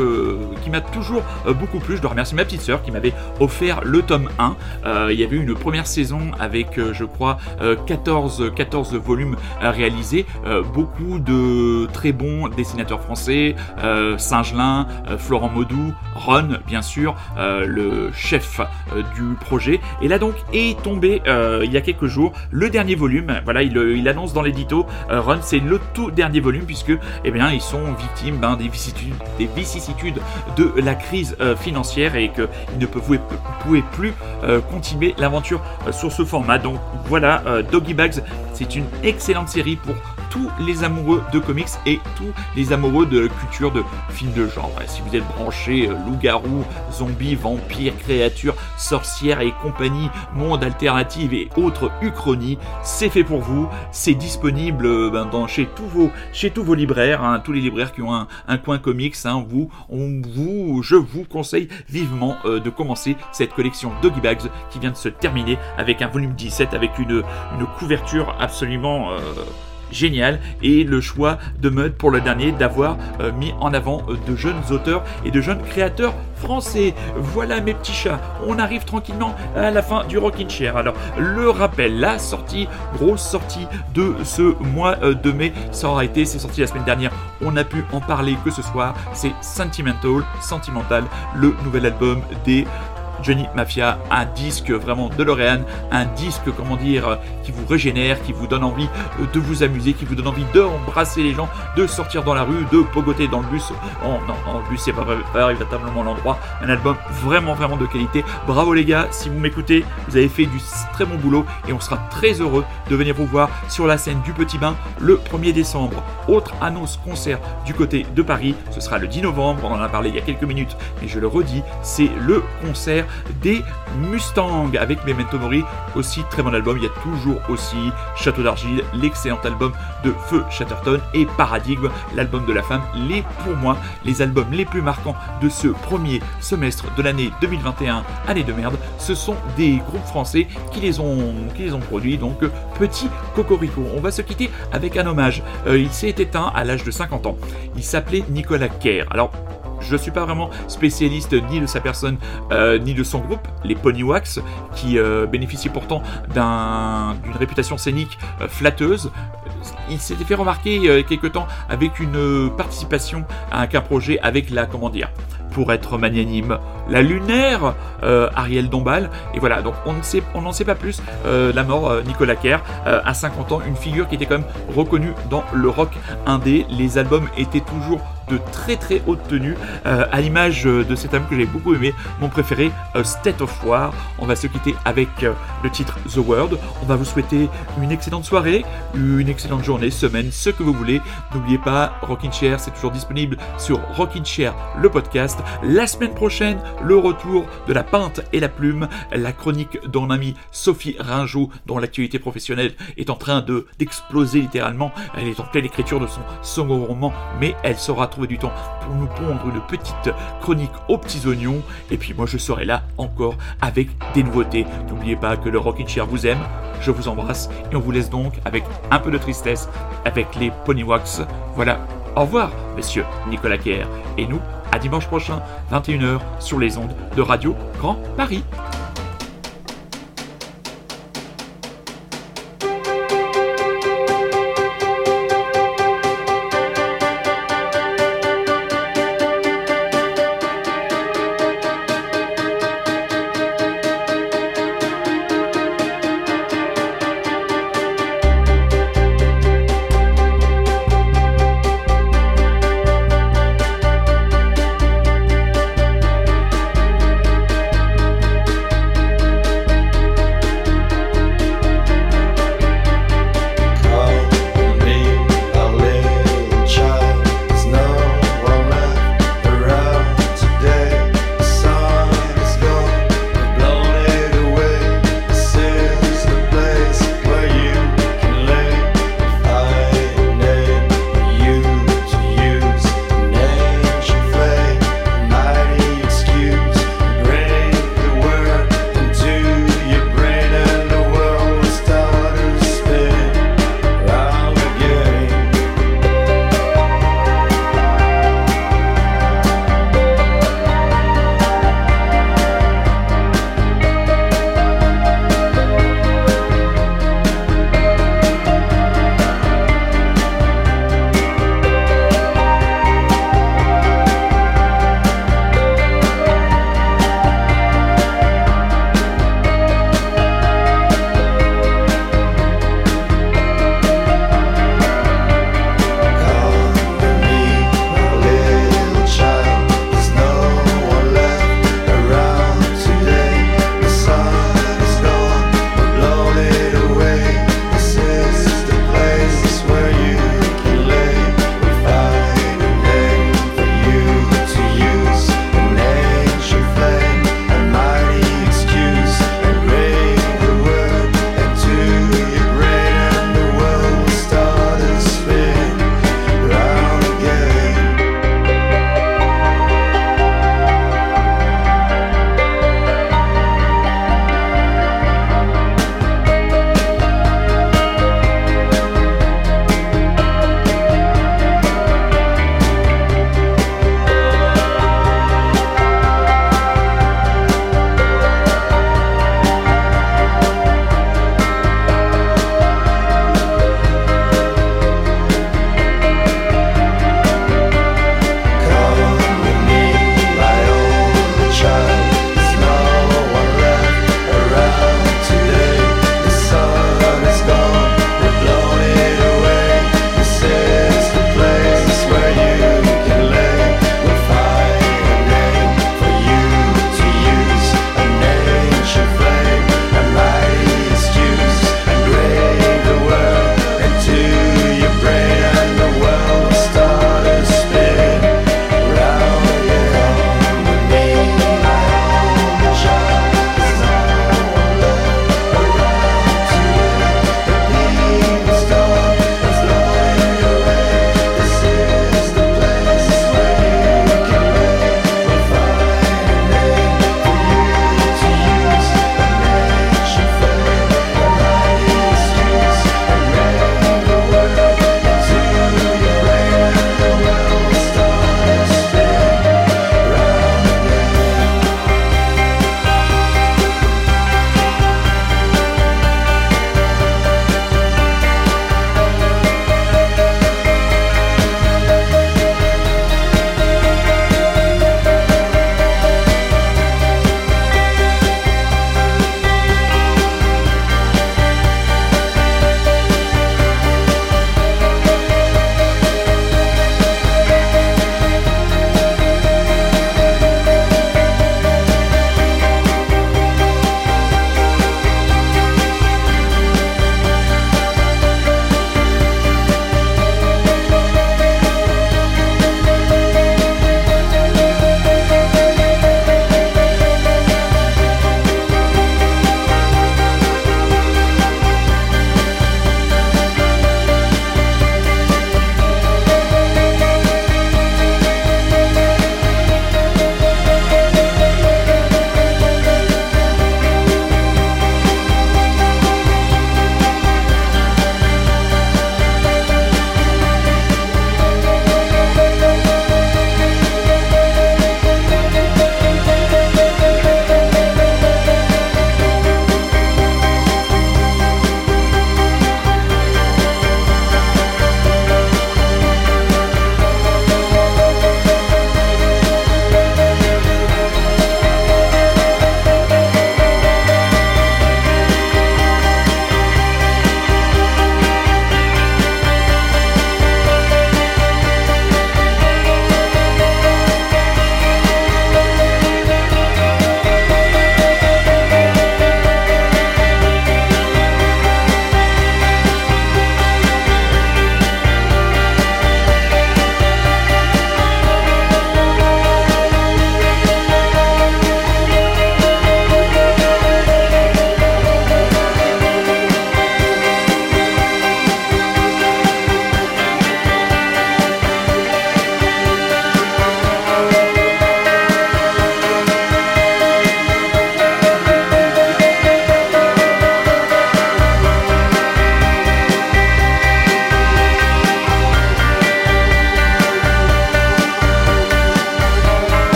qui 0.62 0.70
m'a 0.70 0.80
toujours 0.80 1.22
beaucoup 1.59 1.78
plu. 1.78 1.96
Je 1.96 2.02
dois 2.02 2.11
remercier 2.11 2.36
ma 2.36 2.44
petite 2.44 2.62
sœur 2.62 2.82
qui 2.82 2.90
m'avait 2.90 3.12
offert 3.40 3.80
le 3.84 4.02
tome 4.02 4.28
1. 4.38 4.57
Euh, 4.84 5.12
il 5.12 5.20
y 5.20 5.24
avait 5.24 5.36
eu 5.36 5.42
une 5.42 5.54
première 5.54 5.86
saison 5.86 6.30
avec, 6.38 6.80
je 6.92 7.04
crois, 7.04 7.38
euh, 7.61 7.76
14, 7.86 8.52
14 8.54 8.94
volumes 8.94 9.36
réalisés, 9.61 10.26
beaucoup 10.74 11.18
de 11.18 11.86
très 11.92 12.12
bons 12.12 12.48
dessinateurs 12.48 13.00
français, 13.00 13.54
Singelin, 14.16 14.86
Florent 15.18 15.48
Maudou, 15.48 15.92
Ron, 16.14 16.59
bien 16.66 16.82
sûr, 16.82 17.14
le 17.36 18.11
chef 18.12 18.61
du 19.14 19.34
projet. 19.41 19.80
Et 20.03 20.09
là 20.09 20.18
donc 20.18 20.34
est 20.53 20.80
tombé 20.82 21.22
il 21.26 21.72
y 21.72 21.76
a 21.76 21.80
quelques 21.80 22.07
jours 22.07 22.32
le 22.51 22.70
dernier 22.70 22.95
volume. 22.95 23.41
Voilà, 23.45 23.62
il, 23.62 23.76
il 23.76 24.09
annonce 24.09 24.32
dans 24.32 24.43
l'édito 24.43 24.87
Run, 25.09 25.39
c'est 25.43 25.59
le 25.59 25.80
tout 25.95 26.11
dernier 26.11 26.41
volume 26.41 26.64
puisque 26.64 26.93
eh 27.24 27.30
bien 27.30 27.51
ils 27.51 27.61
sont 27.61 27.93
victimes 27.95 28.37
ben, 28.39 28.57
des, 28.57 28.68
vicissitudes, 28.68 29.14
des 29.39 29.47
vicissitudes 29.47 30.20
de 30.57 30.72
la 30.76 30.95
crise 30.95 31.37
financière 31.59 32.16
et 32.16 32.30
qu'ils 32.30 32.49
ne 32.78 32.87
pouvaient, 32.87 33.20
pouvaient 33.62 33.84
plus 33.93 34.12
continuer 34.70 35.14
l'aventure 35.18 35.61
sur 35.93 36.12
ce 36.12 36.24
format. 36.24 36.59
Donc 36.59 36.78
voilà, 37.07 37.43
Doggy 37.70 37.95
Bags, 37.95 38.22
c'est 38.53 38.76
une 38.76 38.87
excellente 39.03 39.49
série 39.49 39.76
pour 39.76 39.95
tous 40.37 40.51
les 40.62 40.84
amoureux 40.84 41.22
de 41.32 41.39
comics 41.39 41.66
et 41.87 41.99
tous 42.16 42.32
les 42.57 42.72
amoureux 42.72 43.07
de 43.07 43.26
culture 43.26 43.72
de 43.72 43.82
films 44.11 44.32
de 44.34 44.47
genre. 44.47 44.72
Si 44.87 45.01
vous 45.01 45.16
êtes 45.16 45.26
branché 45.28 45.89
euh, 45.89 45.95
loup-garou, 46.07 46.64
zombies, 46.93 47.34
vampires, 47.34 47.97
créatures, 47.99 48.55
sorcières 48.76 49.41
et 49.41 49.53
compagnie, 49.62 50.11
monde 50.34 50.62
alternative 50.62 51.32
et 51.32 51.49
autres 51.57 51.91
uchronies, 52.03 52.59
c'est 52.82 53.09
fait 53.09 53.24
pour 53.24 53.41
vous. 53.41 53.68
C'est 53.93 54.14
disponible 54.14 54.84
euh, 54.84 55.11
ben, 55.11 55.24
dans, 55.24 55.47
chez, 55.47 55.66
tous 55.74 55.87
vos, 55.87 56.11
chez 56.32 56.51
tous 56.51 56.62
vos 56.62 56.74
libraires, 56.74 57.24
hein, 57.24 57.41
tous 57.41 57.53
les 57.53 57.62
libraires 57.62 57.93
qui 57.93 58.03
ont 58.03 58.12
un, 58.14 58.59
coin 58.59 58.78
comics. 58.78 59.16
Hein, 59.24 59.43
vous, 59.49 59.70
on, 59.89 60.20
vous, 60.34 60.82
je 60.82 60.97
vous 60.97 61.24
conseille 61.24 61.68
vivement 61.89 62.37
euh, 62.45 62.61
de 62.61 62.68
commencer 62.68 63.16
cette 63.32 63.55
collection 63.55 63.91
Doggy 64.03 64.20
Bags 64.20 64.51
qui 64.70 64.80
vient 64.80 64.91
de 64.91 64.97
se 64.97 65.09
terminer 65.09 65.57
avec 65.78 66.03
un 66.03 66.09
volume 66.09 66.34
17 66.34 66.74
avec 66.74 66.99
une 66.99 67.22
couverture 67.78 68.37
absolument 68.39 69.11
génial 69.91 70.41
et 70.62 70.84
le 70.84 71.01
choix 71.01 71.39
de 71.61 71.70
Mud 71.70 71.95
pour 71.95 72.11
le 72.11 72.20
dernier 72.20 72.53
d'avoir 72.53 72.97
euh, 73.20 73.32
mis 73.32 73.53
en 73.61 73.72
avant 73.74 74.03
euh, 74.09 74.16
de 74.26 74.37
jeunes 74.37 74.62
auteurs 74.70 75.05
et 75.24 75.30
de 75.30 75.41
jeunes 75.41 75.62
créateurs 75.62 76.14
français. 76.37 76.95
Voilà 77.16 77.61
mes 77.61 77.74
petits 77.74 77.93
chats, 77.93 78.20
on 78.47 78.59
arrive 78.59 78.84
tranquillement 78.84 79.34
à 79.57 79.70
la 79.70 79.82
fin 79.82 80.05
du 80.05 80.18
Rockin' 80.18 80.49
Chair. 80.49 80.76
Alors 80.76 80.95
le 81.18 81.51
rappel, 81.51 81.99
la 81.99 82.18
sortie, 82.18 82.68
grosse 82.95 83.22
sortie 83.22 83.66
de 83.95 84.14
ce 84.24 84.55
mois 84.62 84.97
euh, 85.03 85.14
de 85.14 85.32
mai, 85.32 85.53
ça 85.72 85.89
aura 85.89 86.05
été, 86.05 86.24
c'est 86.24 86.39
sorti 86.39 86.61
la 86.61 86.66
semaine 86.66 86.84
dernière, 86.84 87.12
on 87.43 87.57
a 87.57 87.64
pu 87.64 87.84
en 87.93 88.01
parler 88.01 88.37
que 88.45 88.51
ce 88.51 88.62
soir, 88.62 88.95
c'est 89.12 89.32
Sentimental, 89.41 90.22
Sentimental, 90.41 91.05
le 91.34 91.55
nouvel 91.64 91.87
album 91.87 92.20
des 92.45 92.66
Johnny 93.22 93.46
Mafia, 93.54 93.98
un 94.10 94.24
disque 94.24 94.70
vraiment 94.70 95.08
de 95.08 95.22
L'Oréal, 95.22 95.64
un 95.90 96.04
disque, 96.04 96.50
comment 96.56 96.76
dire, 96.76 97.18
qui 97.42 97.52
vous 97.52 97.66
régénère, 97.66 98.22
qui 98.22 98.32
vous 98.32 98.46
donne 98.46 98.64
envie 98.64 98.88
euh, 99.20 99.26
de 99.32 99.40
vous 99.40 99.62
amuser, 99.62 99.92
qui 99.92 100.04
vous 100.04 100.14
donne 100.14 100.28
envie 100.28 100.44
d'embrasser 100.54 101.22
les 101.22 101.34
gens, 101.34 101.48
de 101.76 101.86
sortir 101.86 102.22
dans 102.22 102.34
la 102.34 102.42
rue, 102.42 102.64
de 102.72 102.82
pogoter 102.82 103.28
dans 103.28 103.40
le 103.40 103.46
bus. 103.46 103.72
Oh 104.04 104.18
non, 104.26 104.34
non 104.46 104.60
le 104.60 104.68
bus 104.68 104.80
c'est 104.84 104.92
pas, 104.92 105.04
véritablement 105.34 106.02
l'endroit. 106.02 106.38
Un 106.62 106.68
album 106.68 106.96
vraiment, 107.22 107.54
vraiment 107.54 107.76
de 107.76 107.86
qualité. 107.86 108.24
Bravo 108.46 108.74
les 108.74 108.84
gars, 108.84 109.08
si 109.10 109.28
vous 109.28 109.38
m'écoutez, 109.38 109.84
vous 110.08 110.16
avez 110.16 110.28
fait 110.28 110.46
du 110.46 110.58
très 110.92 111.04
bon 111.04 111.16
boulot 111.16 111.44
et 111.68 111.72
on 111.72 111.80
sera 111.80 111.96
très 112.10 112.40
heureux 112.40 112.64
de 112.88 112.96
venir 112.96 113.14
vous 113.14 113.26
voir 113.26 113.50
sur 113.68 113.86
la 113.86 113.98
scène 113.98 114.20
du 114.22 114.32
Petit 114.32 114.58
Bain 114.58 114.76
le 115.00 115.16
1er 115.16 115.52
décembre. 115.52 116.02
Autre 116.28 116.54
annonce 116.60 116.98
concert 117.04 117.38
du 117.64 117.74
côté 117.74 118.06
de 118.14 118.22
Paris, 118.22 118.54
ce 118.70 118.80
sera 118.80 118.98
le 118.98 119.06
10 119.06 119.22
novembre, 119.22 119.62
on 119.64 119.72
en 119.72 119.80
a 119.80 119.88
parlé 119.88 120.10
il 120.10 120.14
y 120.14 120.18
a 120.18 120.22
quelques 120.22 120.42
minutes, 120.42 120.76
mais 121.00 121.08
je 121.08 121.18
le 121.18 121.26
redis, 121.26 121.62
c'est 121.82 122.10
le 122.20 122.42
concert 122.64 123.05
des 123.42 123.62
Mustangs 124.11 124.70
avec 124.78 125.04
Memento 125.07 125.38
Mori, 125.38 125.64
aussi 125.94 126.22
très 126.30 126.42
bon 126.42 126.54
album. 126.54 126.76
Il 126.78 126.84
y 126.84 126.86
a 126.86 127.02
toujours 127.02 127.40
aussi 127.48 127.76
Château 128.16 128.42
d'Argile, 128.42 128.84
l'excellent 128.94 129.38
album 129.44 129.72
de 130.04 130.12
Feu 130.28 130.44
Chatterton 130.50 131.00
et 131.14 131.26
Paradigme, 131.36 131.88
l'album 132.14 132.44
de 132.46 132.52
la 132.52 132.62
femme. 132.62 132.82
Les, 133.09 133.22
pour 133.44 133.57
moi, 133.57 133.76
les 134.04 134.22
albums 134.22 134.50
les 134.52 134.64
plus 134.64 134.82
marquants 134.82 135.16
de 135.42 135.48
ce 135.48 135.68
premier 135.68 136.20
semestre 136.40 136.84
de 136.96 137.02
l'année 137.02 137.30
2021, 137.40 138.04
année 138.28 138.44
de 138.44 138.52
merde, 138.52 138.76
ce 138.98 139.14
sont 139.14 139.36
des 139.57 139.76
groupes 139.76 140.07
français 140.07 140.46
qui 140.72 140.80
les 140.80 141.00
ont, 141.00 141.34
qui 141.54 141.62
les 141.62 141.72
ont 141.72 141.80
produits. 141.80 142.18
Donc, 142.18 142.38
petit 142.78 143.09
cocorico. 143.34 143.82
On 143.96 144.00
va 144.00 144.11
se 144.11 144.22
quitter 144.22 144.50
avec 144.72 144.96
un 144.96 145.07
hommage. 145.07 145.42
Euh, 145.66 145.78
il 145.78 145.90
s'est 145.90 146.14
éteint 146.16 146.52
à 146.54 146.64
l'âge 146.64 146.84
de 146.84 146.90
50 146.90 147.26
ans. 147.26 147.36
Il 147.76 147.82
s'appelait 147.82 148.24
Nicolas 148.30 148.68
Kerr. 148.68 149.07
Alors, 149.11 149.32
je 149.80 149.92
ne 149.92 149.98
suis 149.98 150.10
pas 150.10 150.24
vraiment 150.24 150.50
spécialiste 150.68 151.34
ni 151.50 151.60
de 151.60 151.66
sa 151.66 151.80
personne 151.80 152.18
euh, 152.52 152.78
ni 152.78 152.94
de 152.94 153.04
son 153.04 153.18
groupe, 153.20 153.46
les 153.64 153.74
Ponywax, 153.74 154.40
qui 154.74 154.98
euh, 154.98 155.26
bénéficient 155.26 155.68
pourtant 155.68 156.02
d'une 156.32 157.36
réputation 157.38 157.78
scénique 157.78 158.18
euh, 158.40 158.48
flatteuse. 158.48 159.10
Il 159.90 159.98
s'était 159.98 160.24
fait 160.24 160.34
remarquer 160.34 161.04
quelque 161.04 161.26
temps 161.26 161.46
avec 161.68 161.98
une 161.98 162.50
participation 162.56 163.24
à 163.50 163.62
un 163.62 163.66
projet 163.66 164.18
avec 164.20 164.50
la, 164.50 164.66
comment 164.66 164.90
dire, 164.90 165.10
pour 165.52 165.72
être 165.72 165.98
magnanime, 165.98 166.58
la 166.88 167.02
lunaire 167.02 167.74
Ariel 168.02 168.68
Dombal. 168.68 169.10
Et 169.34 169.40
voilà, 169.40 169.62
donc 169.62 169.74
on 169.84 169.92
ne 169.92 170.00
on 170.34 170.42
n'en 170.42 170.52
sait 170.52 170.64
pas 170.64 170.74
plus. 170.74 171.02
la 171.24 171.64
mort 171.64 172.02
Nicolas 172.06 172.36
Kerr 172.36 172.60
à 172.84 173.14
50 173.14 173.52
ans, 173.52 173.60
une 173.66 173.76
figure 173.76 174.08
qui 174.08 174.16
était 174.16 174.26
quand 174.26 174.38
même 174.38 174.48
reconnue 174.74 175.12
dans 175.30 175.44
le 175.52 175.68
rock 175.68 175.90
indé. 176.26 176.66
Les 176.68 176.98
albums 176.98 177.28
étaient 177.36 177.60
toujours 177.60 178.00
de 178.28 178.38
très 178.52 178.76
très 178.76 179.02
haute 179.06 179.26
tenue, 179.28 179.56
euh, 179.86 180.06
à 180.10 180.20
l'image 180.20 180.64
de 180.64 180.94
cet 180.94 181.14
album 181.14 181.28
que 181.30 181.36
j'ai 181.36 181.46
beaucoup 181.46 181.74
aimé, 181.74 181.94
mon 182.20 182.28
préféré, 182.28 182.70
euh, 182.94 183.04
State 183.04 183.40
of 183.40 183.64
War. 183.64 183.92
On 184.18 184.26
va 184.26 184.36
se 184.36 184.46
quitter 184.46 184.74
avec 184.84 185.08
euh, 185.22 185.32
le 185.62 185.70
titre 185.70 185.98
The 186.12 186.18
World. 186.18 186.58
On 186.82 186.86
va 186.86 186.96
vous 186.96 187.04
souhaiter 187.04 187.48
une 187.80 187.92
excellente 187.92 188.24
soirée, 188.24 188.64
une 188.94 189.28
excellente 189.28 189.64
journée, 189.64 189.90
semaine, 189.90 190.30
ce 190.32 190.50
que 190.50 190.62
vous 190.62 190.72
voulez. 190.72 191.00
N'oubliez 191.34 191.58
pas, 191.58 191.98
Rockin' 192.02 192.32
Chair, 192.32 192.60
c'est 192.60 192.72
toujours 192.72 192.90
disponible 192.90 193.36
sur 193.58 193.80
Rockin' 193.96 194.24
Chair, 194.24 194.54
le 194.80 194.88
podcast. 194.90 195.38
La 195.62 195.86
semaine 195.86 196.14
prochaine, 196.14 196.58
le 196.82 196.96
retour 196.96 197.46
de 197.66 197.72
la 197.72 197.84
peinte 197.84 198.20
et 198.32 198.40
la 198.40 198.48
plume, 198.48 198.88
la 199.12 199.32
chronique 199.32 199.78
de 199.86 199.98
mon 199.98 200.10
amie 200.10 200.34
Sophie 200.50 200.96
Ringeau, 200.98 201.50
dont 201.66 201.78
l'actualité 201.78 202.18
professionnelle 202.18 202.72
est 202.96 203.10
en 203.10 203.16
train 203.16 203.40
de 203.40 203.66
d'exploser 203.78 204.40
littéralement. 204.40 204.92
Elle 205.16 205.28
est 205.28 205.40
en 205.40 205.44
pleine 205.44 205.64
écriture 205.64 206.00
de 206.00 206.06
son 206.06 206.20
second 206.42 206.84
roman, 206.84 207.12
mais 207.40 207.54
elle 207.62 207.78
du 208.24 208.38
temps 208.38 208.52
pour 208.80 208.94
nous 208.94 209.06
pondre 209.06 209.54
une 209.54 209.60
petite 209.60 210.14
chronique 210.40 210.70
aux 210.88 210.96
petits 210.96 211.26
oignons. 211.26 211.60
Et 211.90 211.98
puis 211.98 212.14
moi 212.14 212.24
je 212.26 212.38
serai 212.38 212.64
là 212.64 212.82
encore 212.96 213.34
avec 213.60 213.88
des 214.14 214.22
nouveautés. 214.22 214.64
N'oubliez 214.88 215.16
pas 215.16 215.36
que 215.36 215.50
le 215.50 215.58
Rockin' 215.58 215.86
Chair 215.86 216.06
vous 216.06 216.26
aime. 216.26 216.40
Je 216.80 216.90
vous 216.90 217.08
embrasse 217.08 217.50
et 217.70 217.76
on 217.76 217.80
vous 217.80 217.90
laisse 217.90 218.08
donc 218.08 218.34
avec 218.44 218.64
un 218.90 218.98
peu 218.98 219.10
de 219.10 219.18
tristesse 219.18 219.68
avec 220.04 220.34
les 220.36 220.50
Ponywax. 220.64 221.22
Voilà. 221.54 221.80
Au 222.16 222.22
revoir, 222.22 222.50
monsieur 222.76 223.04
Nicolas 223.28 223.58
Kerr. 223.58 223.86
Et 224.16 224.26
nous, 224.26 224.40
à 224.72 224.78
dimanche 224.78 225.06
prochain, 225.06 225.42
21h, 225.70 226.18
sur 226.38 226.58
les 226.58 226.78
ondes 226.78 226.94
de 227.14 227.20
Radio 227.20 227.54
Grand 227.78 227.98
Paris. 228.16 228.42